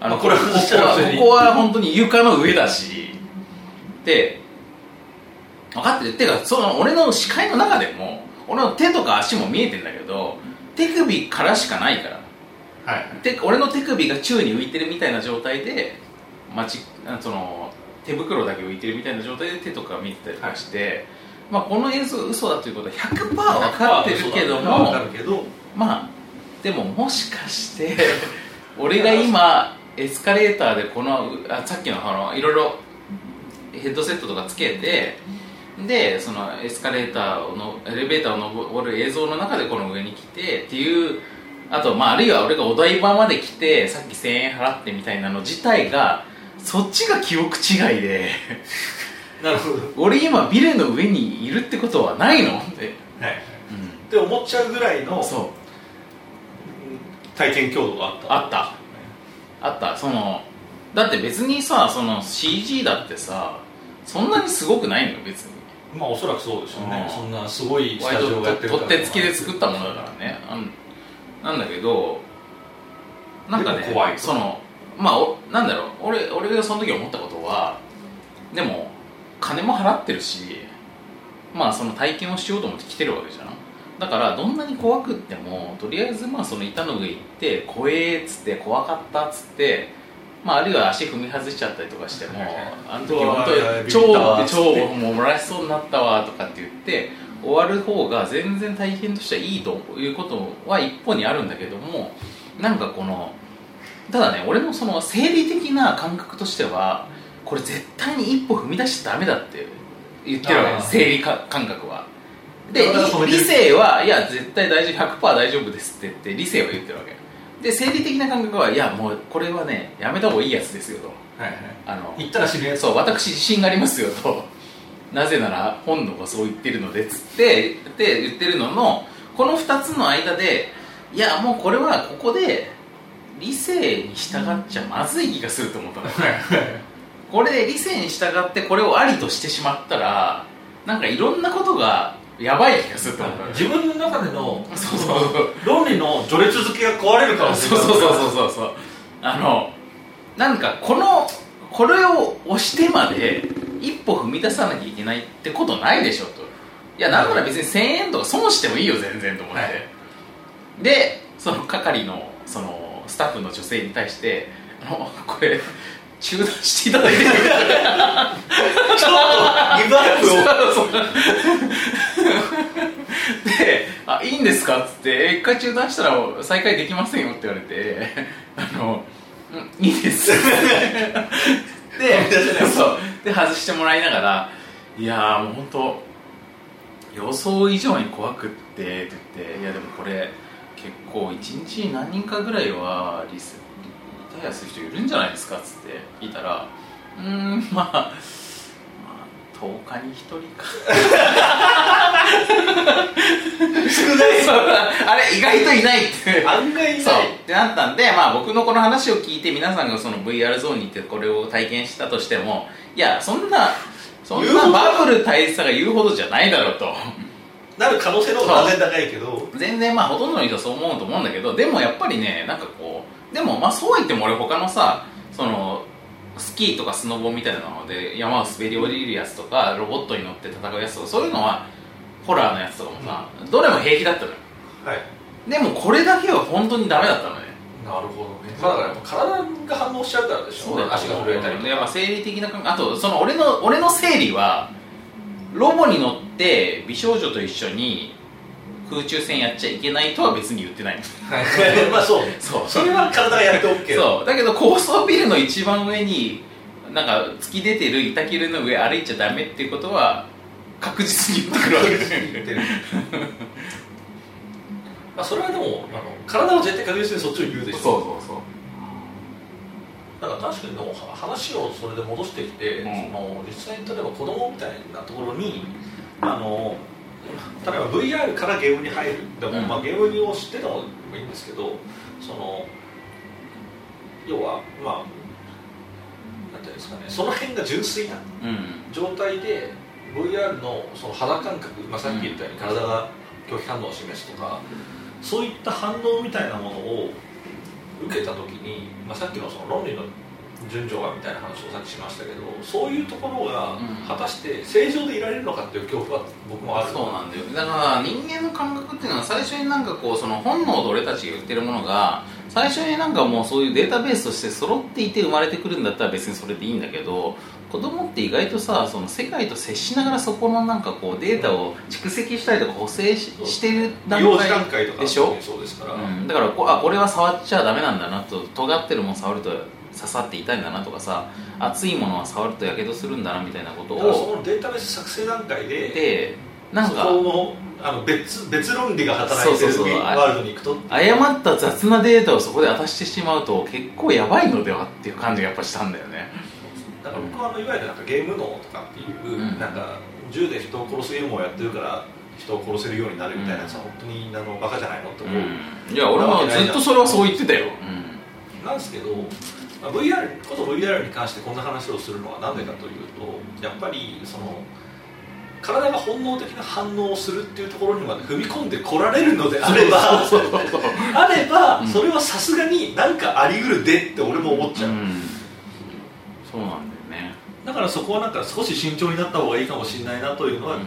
[0.00, 3.10] あのまあこれはここはここは本当に床の上だし
[4.04, 4.40] で
[5.74, 6.14] 分かってる。
[6.14, 10.38] っていうかその俺の視界の中でも俺の手とか足も見えてんだけど
[10.74, 12.20] 手首からしかないから。
[12.84, 13.06] はい。
[13.22, 15.96] で俺の手首が宙に浮いてるみたいな状態で、
[16.54, 17.71] まちあその
[18.04, 21.06] 手袋だけ浮いてるみたいな状態で手とか見てたりとかして、
[21.50, 25.44] まあ、この映像が嘘だということは100%分かってるけど分もかるけど
[25.76, 26.08] まあ
[26.62, 27.96] でももしかして
[28.78, 32.76] 俺が今エスカレーターでこのあさっきのあのいろいろ
[33.72, 35.18] ヘッドセットとかつけて
[35.86, 41.20] でそのエスカレーターのエレベーターを登る映像の中でこの上に来てっていう
[41.70, 46.24] あと、まあ、あるいは俺がお台場まで来てさっき1000円払ってみたいなの自体が
[46.62, 48.30] そっちが記憶違いで。
[49.42, 49.76] なるほど。
[49.96, 52.58] 俺今ビルの上にいるってことはないの？
[52.58, 53.42] って、はい。
[53.70, 53.86] うん。
[53.86, 55.52] って思っちゃうぐらいのそ
[57.34, 57.36] う。
[57.36, 58.34] 体験強度があった。
[58.34, 58.74] あった。
[59.68, 59.96] あった。
[59.96, 60.42] その
[60.94, 63.58] だって別にさその CG だってさ
[64.06, 65.52] そんなにすごくないのよ別に。
[65.98, 67.06] まあおそらくそうですよね。
[67.08, 67.14] うん。
[67.14, 70.38] そんなすごいスタジオがやってる取って付きで作ったものだからね。
[70.48, 70.70] あん
[71.42, 72.20] なんだけど
[73.50, 74.60] なんかね怖いその
[74.98, 75.90] まあおなんだろう。
[76.02, 77.78] 俺俺がその時思ったことは
[78.54, 78.90] でも
[79.40, 80.60] 金も払ってるし
[81.54, 83.48] まあその体験をしようと思って来てるわけじゃん。
[83.98, 89.90] だからどんなに怖くってもとりあえずまあその板の上行って怖えっつって怖かったっつって
[90.44, 92.40] まあ、あるいは足踏み外しちゃったりとかしても
[92.88, 94.00] あの時本当に超
[94.46, 97.10] 超もう漏らしそうになったわとかって言って
[97.42, 102.10] 終わる方が全然体験としてはいいということは一方にあるんだけども
[102.60, 103.32] なんかこの
[104.10, 107.06] ただね俺のその生理的な感覚としては
[107.44, 109.66] これ絶対に一歩踏み出しちゃダメだって
[110.24, 112.06] 言ってるわけ生理か感覚は。
[112.72, 112.90] で
[113.26, 117.12] 理性はいや絶対大丈夫100%大丈夫ですって言って理性は言ってるわけ。
[117.62, 121.08] で生理的な感覚はいやもうこれはねやめた方がいいやつですよと。
[121.42, 121.58] はいはい。
[121.86, 122.80] あの行ったら死ぬやつ。
[122.80, 124.44] そう私自信がありますよと。
[125.12, 130.68] なぜなら本能がそう言ってるのでつってって言ってるののこの2つの間で
[131.14, 132.70] いやもうこれはここで
[133.42, 136.08] 理性に従っちゃまずい気がすると思ったの。
[137.30, 140.46] これで理性に従ってこれをありとしてしまったら
[140.86, 145.54] なんかいろんなことがやばい気がすると思った自分の中でのそうそうそう。
[145.64, 148.70] 論理の序列付けが壊れるからそうそうそうそうそうそう。
[149.22, 149.70] あの
[150.36, 151.26] なんかこの
[151.70, 153.48] これを押してまで
[153.80, 156.42] 一歩踏み出さなきゃいけないってことないでしょと。
[156.98, 159.72] いやなんなら別に1000円とか損してもいいよ全然と思って、はい。
[160.82, 162.81] でその係のそのス
[163.22, 164.48] タッフの女性に対して
[164.84, 165.60] あのこれ
[166.20, 167.34] 中断していただいてちょっ
[168.98, 170.26] とギブアップ
[170.80, 170.86] を。
[173.58, 178.08] で「あいいんですか?」っつって「一回中断したら再開できませんよ」って言われて
[178.56, 179.04] 「あの
[179.80, 180.32] いいです」
[181.98, 182.28] で
[182.74, 182.98] そう。
[183.24, 184.50] で外してもらいながら
[184.98, 186.02] 「いやもう本当
[187.14, 190.30] 予想以上に怖くって」って言って「いやでもこれ
[190.82, 193.56] 結構一日に何人かぐらいはリス
[194.34, 196.66] リタイアする人いるんじゃないですか?」っつって聞いたら
[197.18, 198.12] 「うーんまあまあ
[199.60, 200.64] 10日に1人か」
[203.88, 204.42] 少ない。
[204.42, 204.56] そう
[205.06, 206.46] あれ意外といないって。
[206.46, 207.00] 案外いない。
[207.00, 207.14] そう。
[207.14, 213.70] ってなったんで、まあ、僕のこの話を聞いて皆さんがその VR ゾーンに行ってこれを体験したとしてもいやそんな
[214.24, 216.94] そんなバブル大佐が言うほどじゃないだろうと
[217.78, 219.48] なる可能性の方が全然高いけど。
[219.56, 225.84] 全然まあほとんどの人はそう思うと思うんだけどでもやっぱりねなんかこうでもまあそうは言っても俺他のさその
[226.36, 231.66] スキーとかスノボみたいなので山を滑り降りるやつとかロボットに乗って戦うやつとかそういうのは
[232.26, 234.36] ホラーのやつとかもさ、どれも平気だったのよ。
[234.84, 235.50] はい。
[235.50, 237.42] でもこれだけは本当にダメだったのね。
[237.84, 238.56] なるほどね。
[238.62, 240.74] まあだからやっぱ体が反応しちゃうからでしょ。
[240.74, 241.68] うね足が震えたりとか。
[241.68, 244.70] やっぱ生理的な感あとその俺の俺の生理は
[245.52, 248.14] ロボに乗って美少女と一緒に
[248.90, 251.00] 空中戦やっちゃいけないとは別に言ってない
[251.90, 252.26] まあ そう。
[252.38, 252.62] そう。
[252.68, 254.26] それは体がやって OK そう。
[254.26, 256.42] だけど高層ビルの一番上に
[256.92, 260.26] なんか突き出てる板切れの上歩いちゃダメっていうことは
[260.80, 262.12] 確実に言ってくるわけです
[265.16, 267.78] まあそれはでもあの体は絶対確実にそっちを言うでしょ。
[267.78, 268.36] そうそうそう
[270.22, 272.84] だから確かにでもは話をそれで戻してきて、うん。
[272.84, 275.64] その実際に例えば子供みたいなところに
[276.20, 276.76] あの
[277.66, 279.18] 例えば VR からゲームに入る。
[279.40, 279.66] でも、うん。
[279.66, 281.74] まあ、ゲームを知ってたもいいんですけど
[282.20, 282.64] その
[284.28, 287.04] 要はまあなんていうんですかね。
[287.08, 288.92] その辺が純粋なうん。
[288.92, 289.72] 状態で
[290.14, 293.10] VR のその肌感覚、まあ、さっき言ったように体が
[293.50, 294.60] 拒否反応を示すとか、
[295.20, 297.10] そういった反応みたいなものを
[298.06, 300.02] 受けた時に、まあ、さっきのその論理の
[300.70, 304.06] 順序がみたいな話をさっきしましたけどそういうところがうん。
[304.06, 307.44] 果たして正常でいられるのかっていう恐怖は僕もあるそうなんだよ。
[307.54, 317.36] だから人間の感覚っていうのは最初になんかこうその本能で俺たちが言ってるものが最初になんかもうそういうデータベースとして揃っていて生まれてくるんだったら別にそれでいいんだけど
[317.72, 324.20] 子供って意外とさその世界と接しながらそこのなんかこうデータを蓄積したりとか補正ししてる段
[324.70, 325.34] 階でしょ？
[325.40, 336.36] そうですから、うん、だからこあこれは触っちゃダメなんだなと尖ってるもの触ると刺さって痛いんだなとかさ熱いものは触るとやけどするんだなみたいなことだからそをのデータベース作成段階でで
[336.74, 340.02] なんそかこのあの別別論理が働いてるそうそうそう。
[340.02, 346.30] ワールドに行くと誤った雑なデータをそこで渡してしまうと結構やばいのではっていう感じがやっぱしたんだよね
[347.02, 349.58] だから僕はあのいわゆるなんかゲーム脳とかっていう、うん。
[349.58, 349.98] なんか
[350.30, 352.06] 銃で人を殺すゲームをやってるから
[352.38, 355.94] 人を殺せるようになるみたいなやつは本当にあのバカじゃないのって思う、うん。
[355.94, 357.66] いや俺もずっとそれはそう言ってたよ、
[358.64, 359.14] なんですけど、
[359.82, 362.92] まあ、VR こと VR に関してこんな話をするのは何でかという
[363.60, 364.62] とやっぱりその
[365.60, 370.26] 体が本能的な反応をするっていうところにまで踏み込んでこられるのであれば
[371.14, 371.88] あれば、うん。
[371.88, 375.22] それはさすがになんかあり得るでって俺も思っちゃう、うん。
[376.50, 376.91] そうなんだ
[377.64, 380.80] だからそこはなんか少し慎重になった方がいいかもしれないなというのは、う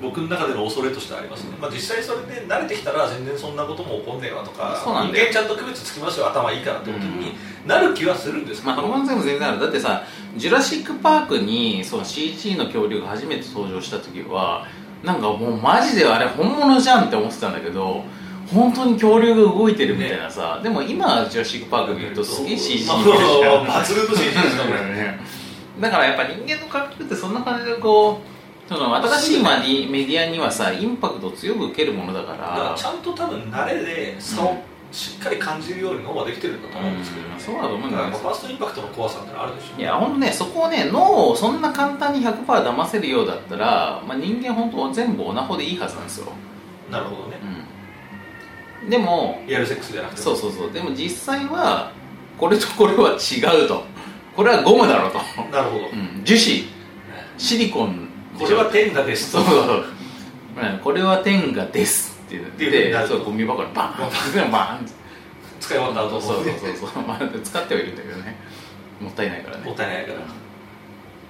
[0.00, 7.34] 僕の中での恐れとしてありますね、まあ、実際それで慣れてきたら全然そんなことも起こんねえわとか人間ちゃんと区別つきますよ頭いいからってことに
[7.66, 9.60] なる気はするんですけまあ、ど、他の全然ある。
[9.60, 10.04] だってさ
[10.36, 14.66] 「ジュラシック・パーク」に CG の恐竜が初めて登場した時は
[15.04, 18.04] なんかもうマジであれ本物じゃんって思ってたんだけど
[18.52, 25.20] 本当に恐竜が動いてるみたいなさ、でも今ジュラシック・パーク見るとすげえ CG まあ見てるじゃん抜群の CG ですかね
[25.80, 34.62] だからやっぱ人間の感覚ってそんな感じでこうその新しいマディメディアにはさインパクトを強く受けるものだかだかららちゃんと多分慣れで差を
[34.92, 37.40] しっかり感じるように脳はできてるんだと思うんですけど、うん。
[37.40, 39.80] そうだと思うんだかだよねらファーストインパクトの怖さってあるでしょ。
[39.80, 46.32] いや本当ねそこをね脳をそんな簡単に100%騙せるようだったら、まあ、人間本当は全部オナホでいいはずなんですよ、
[46.90, 47.38] なるほどね。
[48.82, 50.72] うん、でもリアルセックスじゃなくてそうそうそう。
[50.72, 51.92] でも実際は
[52.38, 53.84] これとこれは違うと
[54.40, 55.18] これはゴムだろうと、
[55.52, 56.64] なるほど、うん、樹脂。
[57.36, 58.08] シリコン。
[58.38, 59.84] これは天下ですそうそう。
[60.82, 62.18] これは天下です。
[62.24, 64.50] って言っってそうゴミ箱にバンバン。
[64.50, 64.86] バン
[65.60, 68.36] 使い終わった後そうそうそうそう、まあ、使ってはいるんだけどね。
[68.98, 69.64] もったいないからね。
[69.66, 70.18] もったいないから。
[70.20, 70.22] っ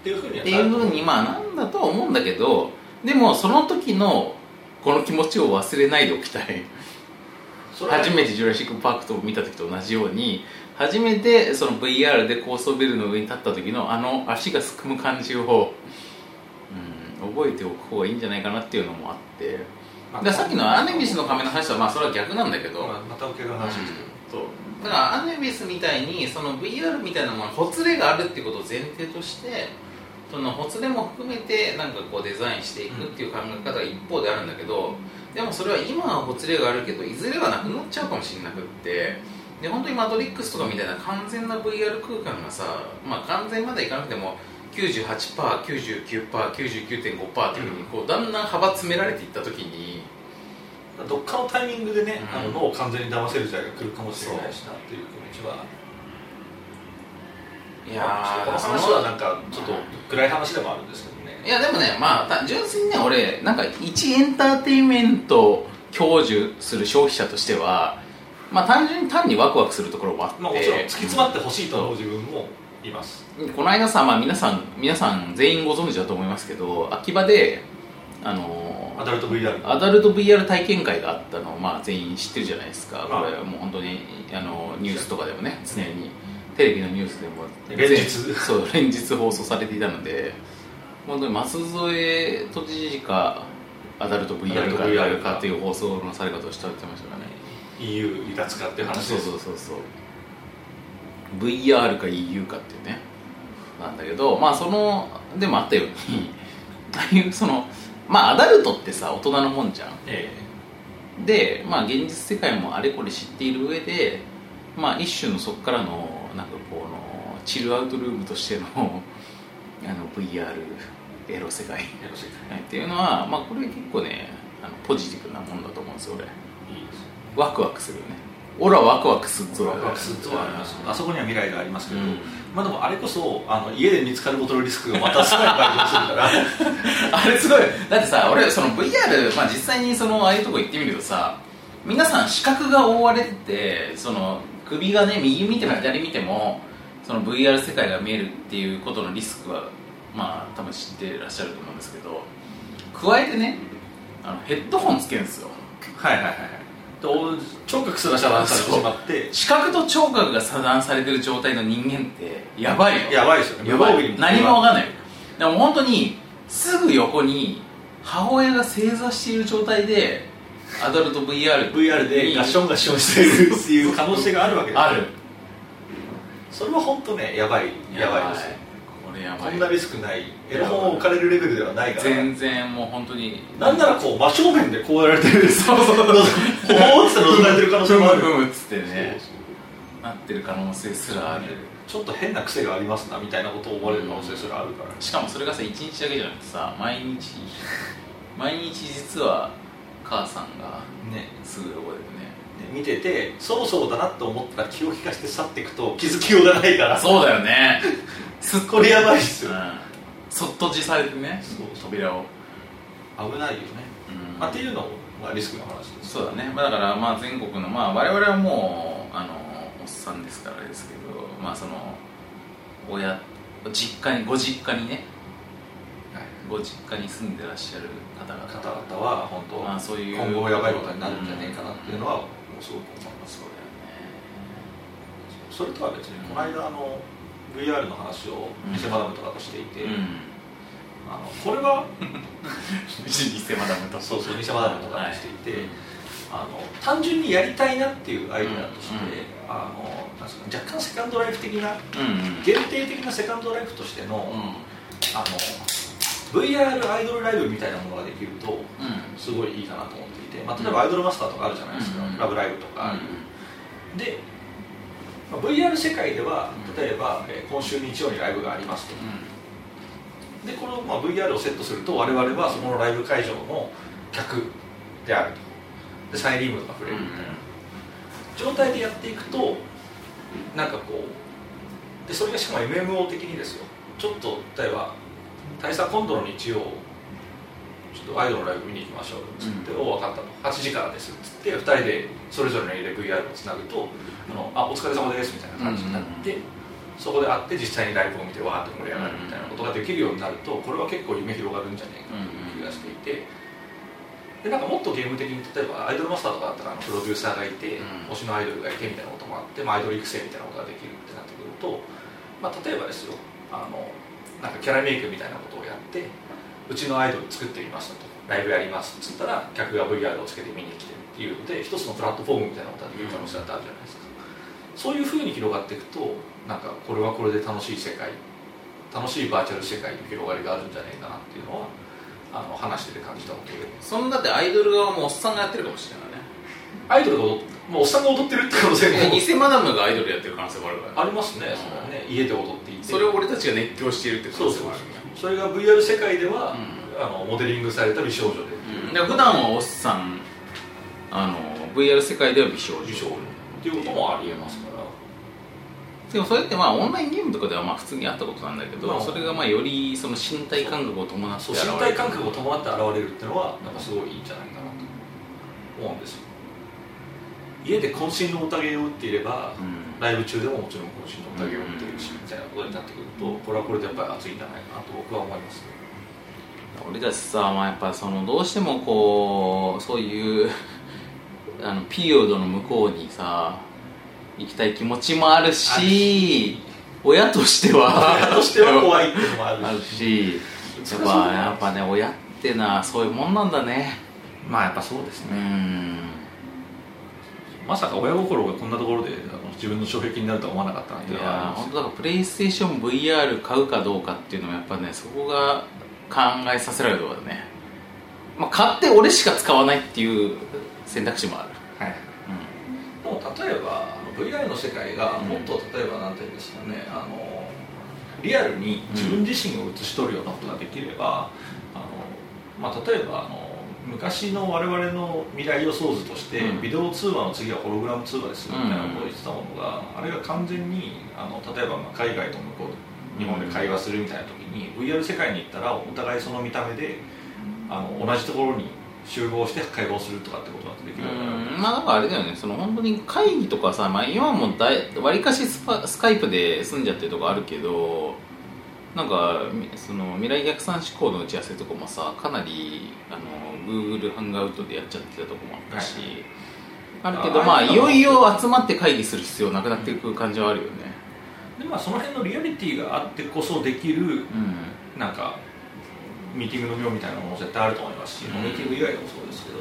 [0.04, 2.70] ていうふうにはっていうふうにまあなんだとは思うんだけど
[3.04, 4.36] でもその時の
[4.84, 6.62] この気持ちを忘れないでおきたい。
[7.88, 10.44] 初めて「ジュラシック・パーク」と見た時と同じように
[10.80, 15.74] 初めてその VR で高層ビルの上に立った時のあの足がすくむ感じを、
[17.22, 19.58] うん、覚えておく方がいいんじゃないかなっていうのもあって。
[20.10, 23.92] まあでさっきのアネビスの仮面の話はまあそれは逆なんだけど、まあまた受けの話です。
[23.92, 24.82] けど、そう。
[24.82, 29.68] だからアネビスみたいにその VR みたいなものほつれがあるっていうことを前提として
[30.30, 34.94] そのほつれも含めてなんかこうデザインしていくっていう考え方が一方であるんだけど
[35.34, 39.18] でもそれは今はほつれがあるけどいずれはなくなっちゃうかもしれなくって
[39.60, 42.64] で本当にマトリックスとかみたいな完全な VR 空間がさ、
[43.06, 44.36] まあ、完全までいかなくても
[44.72, 50.02] 98%99%99.5% っていうふうにこうだんだん幅詰められていった時に
[51.08, 52.38] どっかのタイミングでね、うん。
[52.38, 55.64] あの脳を完全に騙せる時代が来るかもしれないしなっていう気持ちは。
[57.86, 59.72] いいやーこの話はなんかちょっと
[60.10, 61.42] 暗い話でもあるんですけどね。
[61.44, 68.00] いやでもねまあた純粋にね俺なんか一エンターテインメントを享受する消費者としては
[68.50, 72.48] まあ単純に単にワクワクするところもあって、まあもちろん突き詰まってほしいと思う自分も
[72.84, 73.24] います。
[73.54, 77.62] この間さ、まあ、皆さん皆さん全員ご存知だと思いますけど秋葉で
[78.22, 83.22] あのーアダルト VR アダルト VR 体験会があったのを、まあ、全員知ってるじゃないですか、まあ。
[83.22, 86.10] これはもう本当にあのニュースとかでもね常に
[86.54, 87.44] テレビのニュースでも
[87.74, 88.10] 連日。
[88.36, 90.34] そう連日放送されていたので
[91.06, 93.42] 本当に舛添都知事か
[93.98, 95.38] アダルト VR か VR か。
[95.38, 97.29] っていう放送のされ方をしてましたからね
[97.80, 99.76] EU 離脱かっていう話そうそうそうそう。
[101.38, 102.98] VR か EU かっていうね。
[103.80, 105.08] なんだけどまあその
[105.38, 106.30] でもあったように
[106.94, 107.64] ああいうその
[108.08, 109.90] まあアダルトってさ大人のもんじゃん。
[110.06, 110.28] え
[111.24, 114.20] でまあ現実世界もあれこれ知っている上で
[114.76, 116.98] まあ一種のそこからのなんかこの
[117.44, 120.46] チルアウトルームとしての あの VR
[121.28, 121.80] エロ世界。
[121.80, 121.84] っ
[122.68, 124.28] ていうのはまあこれ結構ね
[124.62, 126.26] あのポジティブなもんだと思うんですよ俺
[127.36, 128.16] ワクワクするよね。
[128.58, 129.68] 俺はワクワクするぞ。
[129.68, 132.18] ワクワクするとはありますあそこには未来がありますけど、うん。
[132.54, 137.18] まあでもあれこそあの家で見つかることのリスクがまた少ない感じがするから。
[137.24, 137.60] あれすごい。
[137.88, 141.38] だってさ俺その VR、まあ、実際にそのああいうとこ行ってみるとさ
[141.86, 146.60] 皆さん視覚が覆われててその首がね右見ても左見ても
[147.02, 149.64] その VR 世界が見えるっていうことのリスクは
[150.14, 152.22] まあ多分知ってらっしゃると思うんですけど
[152.92, 153.56] 加えてね
[154.22, 155.48] あのヘッドホンつけるんですよ。
[155.96, 156.59] はいはいはいで
[157.66, 159.28] 聴覚すら遮断されてしまって。
[159.32, 163.10] 視覚と聴覚が遮断されてる状態の人間ってやばいよ。
[163.10, 163.70] やばいですよね。
[164.18, 164.84] 何も分かんない。
[164.84, 164.90] よ
[165.38, 167.62] でも本当にすぐ横に
[168.02, 170.28] 母親が正座している状態で
[170.82, 174.82] アダルト VR, VR でガッションガッションしてるっていう可能性があるわけですよ。
[174.82, 175.06] ある。
[176.50, 178.59] それは本当ねやばいやばいですよ
[179.20, 179.50] これやばい。
[179.50, 180.24] こんなリスクない。
[180.50, 182.04] エロ本を置かれるレベルではないから。
[182.04, 183.42] 全然もう本当に。
[183.58, 185.48] なんならこう真正面でこうやられてる。
[185.48, 186.06] そうそうそう。
[186.06, 188.20] ほほーって覗かれてる可能性ふむもある。
[188.20, 188.82] ふむっつってね
[189.18, 189.30] そうそ
[190.00, 190.02] う。
[190.02, 191.44] なってる可能性すらある。
[191.86, 197.34] ちょっと変な癖がありますなみたいなことを思われる可能性すらあるから、しかもそれがさ1日だけじゃなくてさ毎日
[198.38, 199.50] 毎日実は
[200.04, 201.28] 母さんがね。
[201.42, 202.04] すぐ横でね
[202.72, 206.98] 見ててそろそろだなと思ったら気を利かして去っていくと気づきようがないから。
[206.98, 207.82] そうだよね。
[208.40, 209.50] すっこれやばいっすよ。
[209.52, 209.72] うん。
[210.30, 211.66] そっと閉じされてねそう。
[211.90, 212.24] 扉を、
[213.18, 213.68] 危ないよね、
[214.34, 214.38] うん。
[214.38, 214.88] まあ、っていうのも、
[215.22, 216.12] まあ、リスクの話です。
[216.12, 219.34] そうだね、まあ、だからまあ全国の、まあ、我々はもうあの
[219.82, 221.00] おっさんですからですけど
[221.42, 221.94] まあその
[222.88, 223.20] 親
[223.72, 225.04] 実家にご実家にね
[226.14, 226.22] はい。
[226.48, 228.46] ご実家に住んでらっしゃる方々。
[228.46, 232.24] 方々は本当、まあそういう今後やばいことになるんじゃねえかなっていうのは、
[232.60, 233.56] もうすごく思いますそうだ
[235.50, 236.98] それとは別にこの間あの
[237.56, 239.94] VR の話を店マダムとかとしていて、よね
[241.10, 244.00] あのこれはうん偽マダムと。
[244.00, 245.68] そうそう偽マダムとかとしていて、はい。
[246.32, 249.50] あの単純にやりたいなっていうアイデアとして、うん。
[249.50, 249.82] あの
[250.20, 252.42] なんですか若干セカンドライフ的なうんうん。
[252.44, 254.40] 限定的なセカンドライフとしての,、うん。
[254.40, 259.18] あの VR アイドルライブみたいなものができるとうん。
[259.18, 262.94] すごいいいかなと思ってまあ、例えばアイドルマスターとかあるじゃないですか、うんラブライブとか
[263.96, 264.18] で、
[265.30, 268.94] まあ VR 世界では例えば、えー今週日曜にライブがありますと
[270.46, 273.70] でこの、まあ、VR をセットすると我々はそこのライブ会場の
[274.12, 274.44] 客
[275.06, 275.50] であると。
[276.12, 277.24] でサインリームとか触れるみたいな
[278.36, 279.56] 状態でやっていくと
[280.56, 283.64] なんかこうでそれがしかも MMO 的にですよ。
[283.98, 284.94] ちょっと例えば
[285.60, 286.62] 大佐今度の日曜
[288.10, 293.88] とアイドルのライブ見に行きましょうっつって、お分かったと8時からですっつって2人でそれぞれの家で VR をつなぐと
[294.30, 296.38] あのあお疲れ様ですみたいな感じになって、
[296.98, 303.40] そこで会って実際にライブを見てわーって盛り上がるみたいなことができるようになるとこれは結構夢広がるんじゃないかなという気がしていて。
[304.40, 308.08] でなんかもっとゲーム的に例えばアイドルマスターとかだったらあのプロデューサーがいて、うん。
[308.08, 311.84] 推しのアイドルがいてみたいなこともあって、まあ、アイドル育成みたいなことができるってなってくると、
[312.40, 313.20] まあ、例えばですよ。
[313.52, 313.84] あの
[314.40, 316.08] なんかキャラメイクみたいなことをやって
[316.70, 318.06] うちのアイドル作ってみましたと。
[318.28, 324.02] ライブやりますっつったら客が VR をつけて見に来てっていうので一つのプラットフォームみたいなことができる可能性だってあるじゃないですか、
[324.76, 326.14] そういうふうに広がっていくと
[326.46, 328.10] なんかこれはこれで楽しい世界
[328.94, 331.66] 楽しいバーチャル世界の広がりがあるんじゃないかなっていうのは
[332.32, 333.58] あの話してて感じたことで。
[333.80, 336.22] そんなだってアイドル側もおっさんがやってるかもしれないね。
[336.86, 339.10] アイドルがもうおっさんが踊ってるって可能性も。
[339.10, 340.92] 偽マダムがアイドルやってる可能性もあるから。
[340.92, 342.84] ねありますね、それはね家で踊っていて。
[342.84, 348.40] それを俺たちが熱狂しているって可能性そうそうもあるよねそれが VR 世界では、うあのモデリングされた美少女で、
[348.88, 350.20] うん、で普段はおっさん
[351.10, 351.38] あの
[351.74, 352.86] VR 世界では美少女。
[352.86, 353.18] 美少女っ
[353.62, 354.80] ていうこともありえますから。
[356.12, 361.74] でもそれってまあオンラインゲームとかではまあ普通にあったことなんだけど、まあそれがまあよりその身体感覚を伴ってそう現れる。
[361.74, 366.29] 身体感覚を伴って現れるっていうのはなんかすごいいいんじゃないかなと思うんですよ
[367.64, 369.90] 家で渾身の宴を打っていれば、うん。
[370.00, 375.62] ライブ中でももちろん渾身の宴を打っているし、みたいなことになってくるとこれはこれでやっぱり熱いんじゃないかなと僕は思います
[376.88, 380.50] 俺たちさ、まあ、やっぱそのどうしてもこうそういう
[381.62, 383.58] あのピリオドの向こうにさ
[384.38, 386.62] 行きたい気持ちもあるし
[387.04, 389.64] 親としては親としては怖いっていうのもあるし。
[389.64, 390.40] あるし
[390.94, 393.98] やっぱやっぱね親ってのはそういうもんなんだね。
[394.48, 395.98] まあやっぱそうですうね、ん
[397.70, 399.10] まさか親心がこんなところで
[399.54, 405.66] 自分の障壁になるとは思わなかったなっていいうのはあや本当だからプレイステーション VR 買うかどうかっていうのはやっぱねそこが
[406.10, 406.20] 考
[406.52, 407.44] えさせられるところだね、
[408.36, 410.36] まあ、買って俺しか使わないっていう
[410.84, 411.94] 選択肢もある、はい。
[413.04, 417.48] でも例えば VR の世界がもっと例えばなんていうんですかねあの
[418.20, 421.30] リアルに自分自身を映し取るようなことができれば、
[421.72, 421.84] あの
[422.60, 423.39] まあ、例えばあの
[423.86, 426.62] 昔の我々の未来予想図として、うん。
[426.62, 432.64] ビデオ通話の次はホログラム通話ですよみたいなことを言ってたものが、あれが完全にあの例えばまあ海外と向こ
[433.18, 436.98] う日本で会話するみたいな時に、VR 世界に行ったらお互いその見た目で
[437.68, 438.66] あの同じところに
[439.06, 441.60] 集合して会話をするとかってことができるようになん。
[441.60, 442.36] まあだからあれだよね。
[442.36, 444.48] その本当に会議とかさ、まあ、今はも
[445.02, 448.14] わりかしスパスカイプで済んじゃってるとこあるけど
[448.94, 453.20] なんかみその未来逆算思考の打ち合わせとかもさかなりあの
[453.70, 456.24] Google ハンガウトでやっちゃってたとこもあったし、
[457.02, 460.70] あるけどあまあいよいよ集まって会議する必要なくなっていく感じはあるよね。
[461.58, 464.20] でまあその辺のリアリティがあってこそできるうん。
[464.98, 465.38] なんか
[466.34, 468.42] ミーティングの妙みたいなものも絶対あると思いますし、うん。
[468.42, 469.58] ミーティング以外でもそうですけど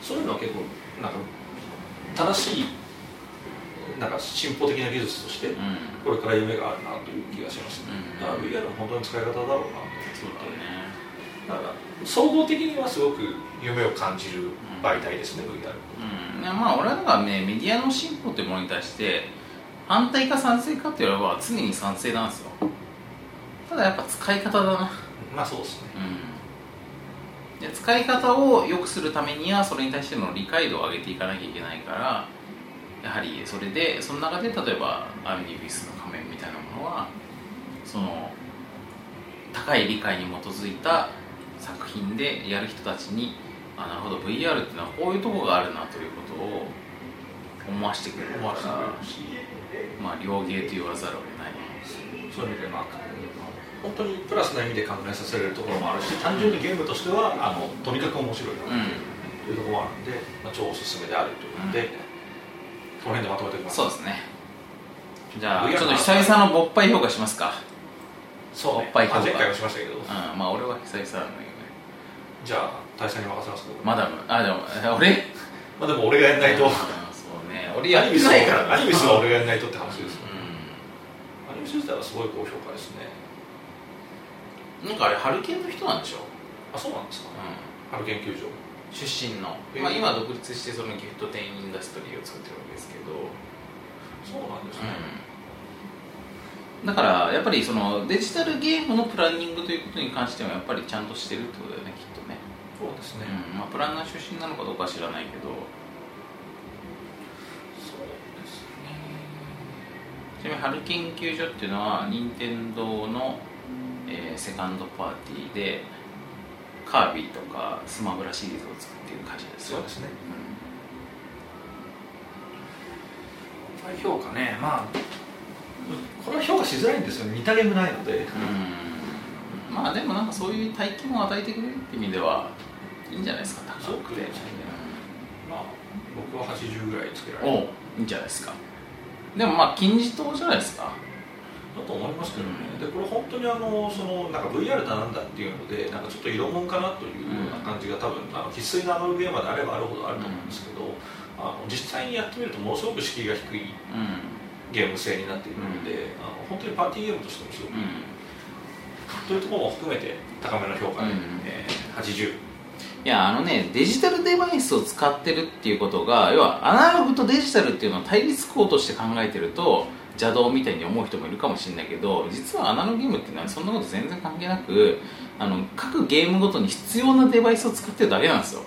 [0.00, 0.60] そういうのは結構
[1.02, 1.18] なんか
[2.16, 2.64] 正しい
[4.00, 5.56] なんか進歩的な技術としてうん。
[6.04, 8.20] これから夢があるなという気がしますね、うん。
[8.20, 9.60] だから VR の本当に使い方だろうなと
[10.16, 10.88] そうだね。
[11.48, 14.50] だから総合的にはすごく夢を感じる
[14.82, 15.72] 媒体ですね、VR
[16.36, 16.42] うん。
[16.42, 19.28] いやまあ俺らねメディアの進歩というものに対して
[19.86, 22.50] 反対か賛成かって言われば常に賛成なんですよ。
[23.68, 24.90] ただやっぱ使い方だな。
[25.34, 25.88] まあそうですね。
[25.96, 26.32] うん。
[27.62, 32.28] で使い方を良くするためにはそれに対しての理解度を上げていかなきゃいけないから
[33.02, 37.06] やはりそれでその中で例えばアルニビスの仮面みたいなものは
[37.84, 38.30] その
[39.52, 41.08] 高い理解に基づいた
[41.62, 43.36] 作品でやる人たちに
[43.78, 46.66] あなるほど VR っていうのはこういうとこがあるなということを
[47.68, 48.54] 思わせてくれるか
[50.02, 51.52] まあ両芸と言わざるを得ない。
[52.34, 52.86] そういう意味でまあ
[53.82, 58.56] 本当にプラスな意味で考えさせられるところもあるし単純にゲームとしてはあのとにかく面白い。
[58.56, 59.12] なうん。
[59.46, 61.90] というところもあるんで、まあ、超おすすめであるというので、
[63.02, 63.76] この辺でまとめておきます。
[63.76, 64.20] そうですね。
[65.38, 67.54] じゃあちょっと久々の勃発評価しますか。
[68.54, 68.84] そうね。
[68.86, 69.18] おっぱい評価。
[69.18, 70.38] まあ前回もしましたけど、うん。
[70.38, 71.46] まあ俺は久々なんだけど。
[71.46, 71.51] ね
[72.44, 75.24] じゃあ大佐に任せますけどマダムあでもえ俺？
[75.78, 76.64] まあでも俺がやんないと。
[76.64, 76.76] うんそ
[77.46, 77.72] うね。
[77.76, 80.26] 俺やってないからアニメスは俺がやんないとって話ですよ。
[80.26, 83.06] うアニメス自体はすごい高評価ですね。
[84.84, 86.26] んなんかあれハルケンの人なんでしょ？
[86.74, 87.28] あそうなんですか？
[87.30, 87.32] う
[87.92, 88.50] 春研究所ん
[88.92, 89.82] 出身の、えー。
[89.82, 93.30] まあ、今独立してそのギフト店インダストリーを作ってるわけですけど、
[94.24, 94.88] そうなんですね、
[96.82, 101.91] うん、だからやっぱりそのデジタルゲームのプランニングということに関してはやっぱりちゃんとしてるってことだよね、
[102.82, 105.50] そうですね、うんまあ、プランナー出身なのかどうかは知らないけど。
[107.78, 108.00] そう
[108.42, 108.98] ですね。
[110.42, 113.38] ちなみに春研究所っていうのは任天堂の、
[114.08, 115.84] えーセカンドパーティーで
[116.84, 119.76] カービィとかスマブラシリーズを作っている会社ですよ。
[119.76, 120.08] そうですね。
[123.86, 124.58] う高評価ね。
[124.60, 124.86] まあ
[126.24, 128.12] これは評価しづらいんですよ似たゲームないので。
[128.12, 132.50] ん、うん、まあでもなんかそういう体験を与えてくれるって意味では
[133.12, 134.22] いいんじゃないですか高くて。
[135.48, 135.64] まあ
[136.32, 137.58] 僕は80ぐらいつけられる。
[137.58, 138.52] ういいんじゃないですか。
[139.36, 140.92] でもまあ金字塔じゃないですか。
[141.76, 150.84] だと思いますけどね、でこれ本当にあのそのなんか VR だなんだっていうのでなんかちょっと色物かなというような感じが多分あの生粋のアナログゲーマーであればあるほどあると思うんですけど、
[151.38, 153.72] あの実際にやってみるとものすごく敷居が低いうん。
[154.72, 157.74] ゲーム性になっているので、あの本当にパーティーゲームとしてもすごく
[159.28, 161.18] というところも含めて高めの評価で、うん。
[161.44, 162.51] えー80
[163.04, 174.98] いやあのねデジタルデバイスを使ってるっていうことが要はアナログとデジタルっていうのを対立項として考えてると邪道みたいに思う人もいるかもしれないけど実はアナログゲームっていうのはそんなこと全然関係なく
[175.38, 178.62] あの各ゲームごとに必要なデバイスを使ってるだけなんですよ。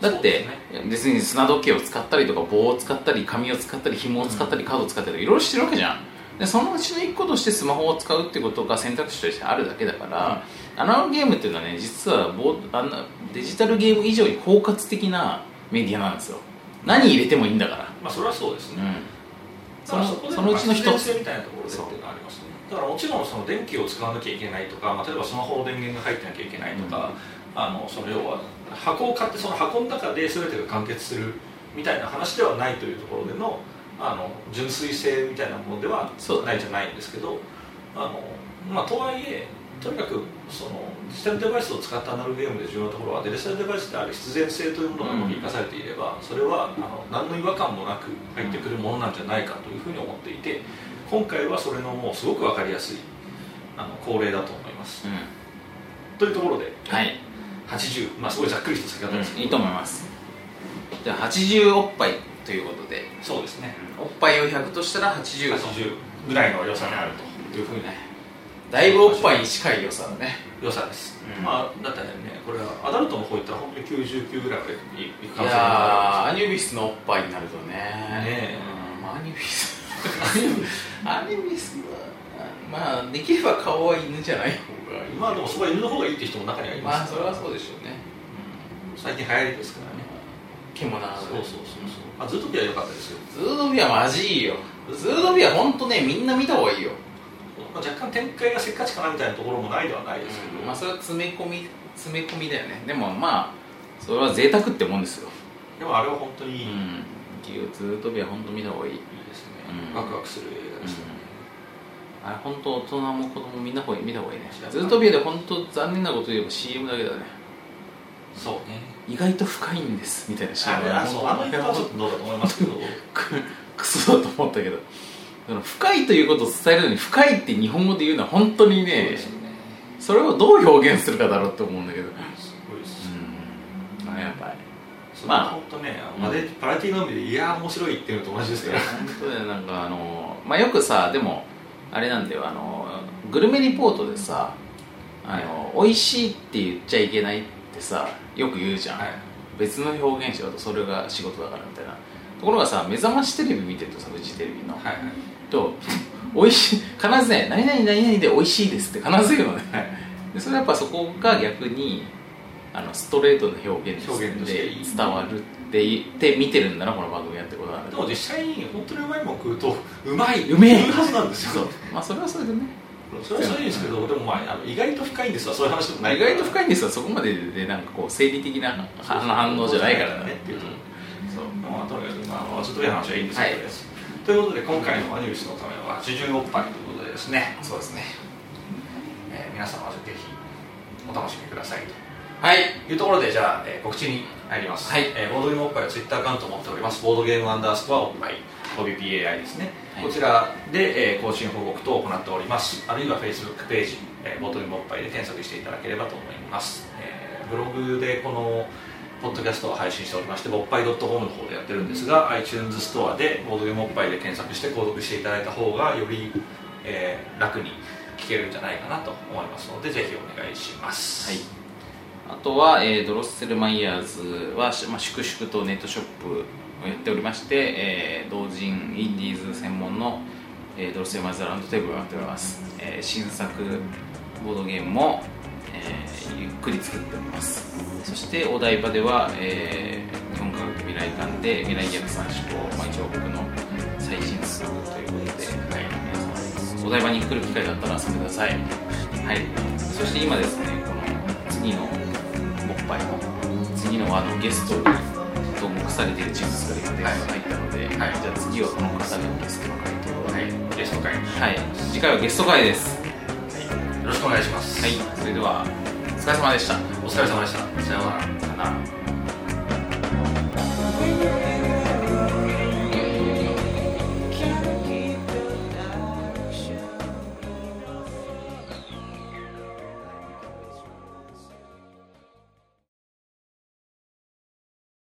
[0.00, 0.46] だって、
[0.88, 6.00] 別に砂時計を使ったりとか棒を使ったり紙を使ったり紐を使ったりカードを使ったりいろいろしてるわけじゃん。
[6.38, 10.42] でそのうちの1個としてスマホを使うってことが選択肢としてあるだけだから、
[10.76, 16.38] アナログゲームっていうのはね実はボーあんなデジタルゲーム以上に包括的なメディアなんですよ。
[16.84, 17.78] 何入れてもいいんだから。
[18.02, 18.94] まあそれはそうですね、うん。
[19.84, 21.14] そのそのうちの一つ。
[21.18, 22.44] みたいなところでっていうのがありますね。
[22.70, 27.12] だからもちろんその電気を使わなきゃいけないとか、まあ、例えばスマホの電源が入ってなきゃいけないとか、
[27.54, 28.40] あのその要は
[28.70, 31.34] 箱を買ってその箱の中で全てが完結する
[31.74, 33.60] みたいな話ではないというところでの
[33.98, 37.38] あの純粋性みたいなものではそうないじゃないんですけど
[37.94, 38.20] あの、
[38.72, 39.46] まあ、とはいえ
[39.82, 40.70] とにかくその
[41.08, 50.60] デジタルデバイスを使ったアナログゲームで重要なところはデジタルデバイスである必然性というものがうまく生かされていれば、それはあの何の違和感もなく入ってくるものなんじゃないかというふうに思っていて
[51.10, 52.96] 今回はそれのもうすごく分かりやすい
[53.76, 55.06] あの恒例だと思います。
[55.06, 56.18] うん。
[56.18, 57.18] というところではい、
[57.68, 60.06] 80、まあ、すごいざっくりとした書き方ですけど、いいと思います。
[61.02, 62.12] じゃあ80おっぱい
[62.44, 63.04] ということで。
[63.22, 63.74] そうですね。
[63.98, 65.94] おっぱいを100としたら80 80
[66.28, 67.12] ぐらいの良さにある
[67.52, 67.82] というふうに
[68.70, 71.44] だいぶおっぱいに近い良さだね良さです、うん。
[71.44, 72.06] まあだってね
[72.46, 74.76] これはアダルトの方行ったら本当に99ぐらいまでい
[75.10, 77.74] くい可能性があやーアニュビスのおっぱいになるとね。
[77.74, 77.76] ね
[78.26, 78.58] え。
[78.96, 79.80] うんまあアニュビス
[81.04, 82.10] アニュビスは
[82.70, 84.56] まあできれば顔は犬じゃない方
[84.92, 85.12] がいい。
[85.12, 87.96] るまあでもそこは犬の方がいいって人も中にはいまますあそれはそうでしょうね。
[88.96, 90.00] 最近流行りですからね。
[90.74, 94.54] 獣そうそうそうそう、まあ、ズートピア良かったですよ、ズードビアマジいいよ。
[94.92, 96.92] ズードビア本当ねみんな見た方がいいよ
[97.74, 102.82] まあ、若干展開がせっかちかなみたいなところもないではないですけど、まあそれは詰め込み詰め込みだよね。
[102.86, 103.54] でもまあ
[104.00, 105.28] それは贅沢ってもんですよ。
[105.78, 107.72] でもあれは本当にいい,、いいうん。
[107.72, 108.92] ズードビア本当見た方がいい。
[108.92, 108.98] で
[109.34, 109.52] すね、
[109.92, 109.96] うん。
[109.96, 111.06] ワクワクする映画でしたね、
[112.24, 114.50] あれ本当大人も子供みんな方見た方がいいね。
[114.50, 117.16] 知らないズートビアで本当残念なこと言えば CM だけだね。
[118.36, 118.80] そうね。
[119.08, 122.72] 意外と深いんですみたいな CM あれあそうあの言い方はちょっとどうだと思いますけど。
[123.14, 123.42] く
[123.76, 124.78] クソだと思ったけど
[125.62, 129.18] 深いということを伝えるのに深いって日本語で言うのは本当にねね
[129.98, 132.08] それをどう表現するかだろうって思うんだけど。
[132.38, 133.08] すごいです、
[134.06, 134.18] うん。
[134.18, 134.56] やばい。
[135.14, 135.44] それまあ。
[135.44, 138.80] は本当ね、まあ、でパラティの海でいやー面白いっていうのと同じですから。
[138.80, 138.88] 本
[139.20, 139.40] 当だよ。
[139.46, 141.44] なんかあのまあよくさでも
[141.92, 142.48] あれなんだよ。
[142.48, 142.86] あの
[143.30, 144.54] グルメリポートでさ
[145.26, 147.42] あの、美味しいって言っちゃいけないっ
[147.74, 149.08] てさよく言うじゃん、はい。
[149.58, 151.96] 別の表現しようとそれが仕事だからみたいな。
[152.40, 154.96] ところがさ目覚ましテレビ見てるとさフジテレビの、はいはい
[155.50, 155.74] と
[156.34, 160.00] 美味しい必ずね「何々何々で美味しいです」って必ず言うのね、はい
[160.34, 162.04] でそれはやっぱそこが逆に
[162.72, 164.06] あのストレートの表現
[164.46, 165.42] で伝わるっ
[165.72, 169.76] て言って見てるんだなこの番組やってことなんだでも実際に本当にうまいもん食うと
[170.06, 170.90] うまいうめえ。
[170.90, 171.66] はずなんですよ。
[171.92, 172.60] まあそれはそれでね。
[173.24, 175.54] それはそれでいいんですけどでもまああの意外と深いんですわ。
[175.54, 180.26] そういう話でもない意外と深いんですよそこまででなんかこう生理的な反反応じゃないからね。
[180.26, 180.66] ねっていうと。
[181.34, 181.44] そう。
[181.70, 183.99] まあ、とにかく、まあ、ちょっといい話はいいんですけど、はい
[184.30, 188.04] ということで今回のアニュースのためは受順おっぱいということでですね、そうですね。
[189.34, 190.14] えー皆様ぜひ
[191.10, 191.80] お楽しみください。
[192.40, 192.58] はい。
[192.86, 195.06] というところでじゃあ、えー告知に入ります、はい。
[195.16, 197.02] えーボードゲームおっぱいはツイッターアカウントを持っております。
[197.02, 198.34] ボードゲームアンダースコアおっぱい
[198.78, 200.04] OBPAI ですね、はい。
[200.04, 202.84] こちらで、えー更新報告等を行っております。
[202.86, 208.64] あるいは Facebook ページ、えーボードゲームおっぱいで検索していただければと思います、えーブログでこの
[209.20, 216.32] ポッドキャストを配信しておりまして、ぼっぱい .com の方でやってるんですが、iTunes ストアでボードゲームおっぱいで検索して購読していただいた方が、より、
[216.84, 217.72] えー楽に
[218.16, 221.30] 聞けるんじゃないかなと思いますので、ぜひお願いします。
[221.30, 221.40] はい。
[222.28, 226.32] あとは、えードロッセルマイヤーズは、しまあ、粛々とネットショップ
[226.84, 230.20] をやっておりまして、えー同人インディーズ専門の、
[230.78, 233.52] えードロッセルマイヤーズラウンドテーブルをやっております、えー新作
[234.44, 235.22] ボードゲームも、
[235.84, 237.64] えーゆっくり作っております。
[238.04, 243.44] そしてお台場では、えー日本科学未来館で未来逆算思考、まあ、一応僕の
[243.98, 248.50] 最新作ということで、はい、お台場に来る機会があったら遊んでください。
[248.50, 249.38] はい。
[249.78, 251.02] そして今ですねこの
[251.50, 251.86] 次のボ
[252.74, 253.18] ッパイの
[253.76, 254.84] 次のあのゲストに
[255.60, 257.96] と目されている人物が今電話が入ったので、はい。
[257.96, 261.58] じゃあ次はこの方がゲストの回ということで、はい、ゲスト会、よはい、
[261.92, 263.09] 次回はゲスト会です
[264.10, 264.82] ろしくお願いします。
[264.82, 267.58] はいそれではお疲れ様でしたお疲れ様でした。
[267.82, 268.99] さようなら。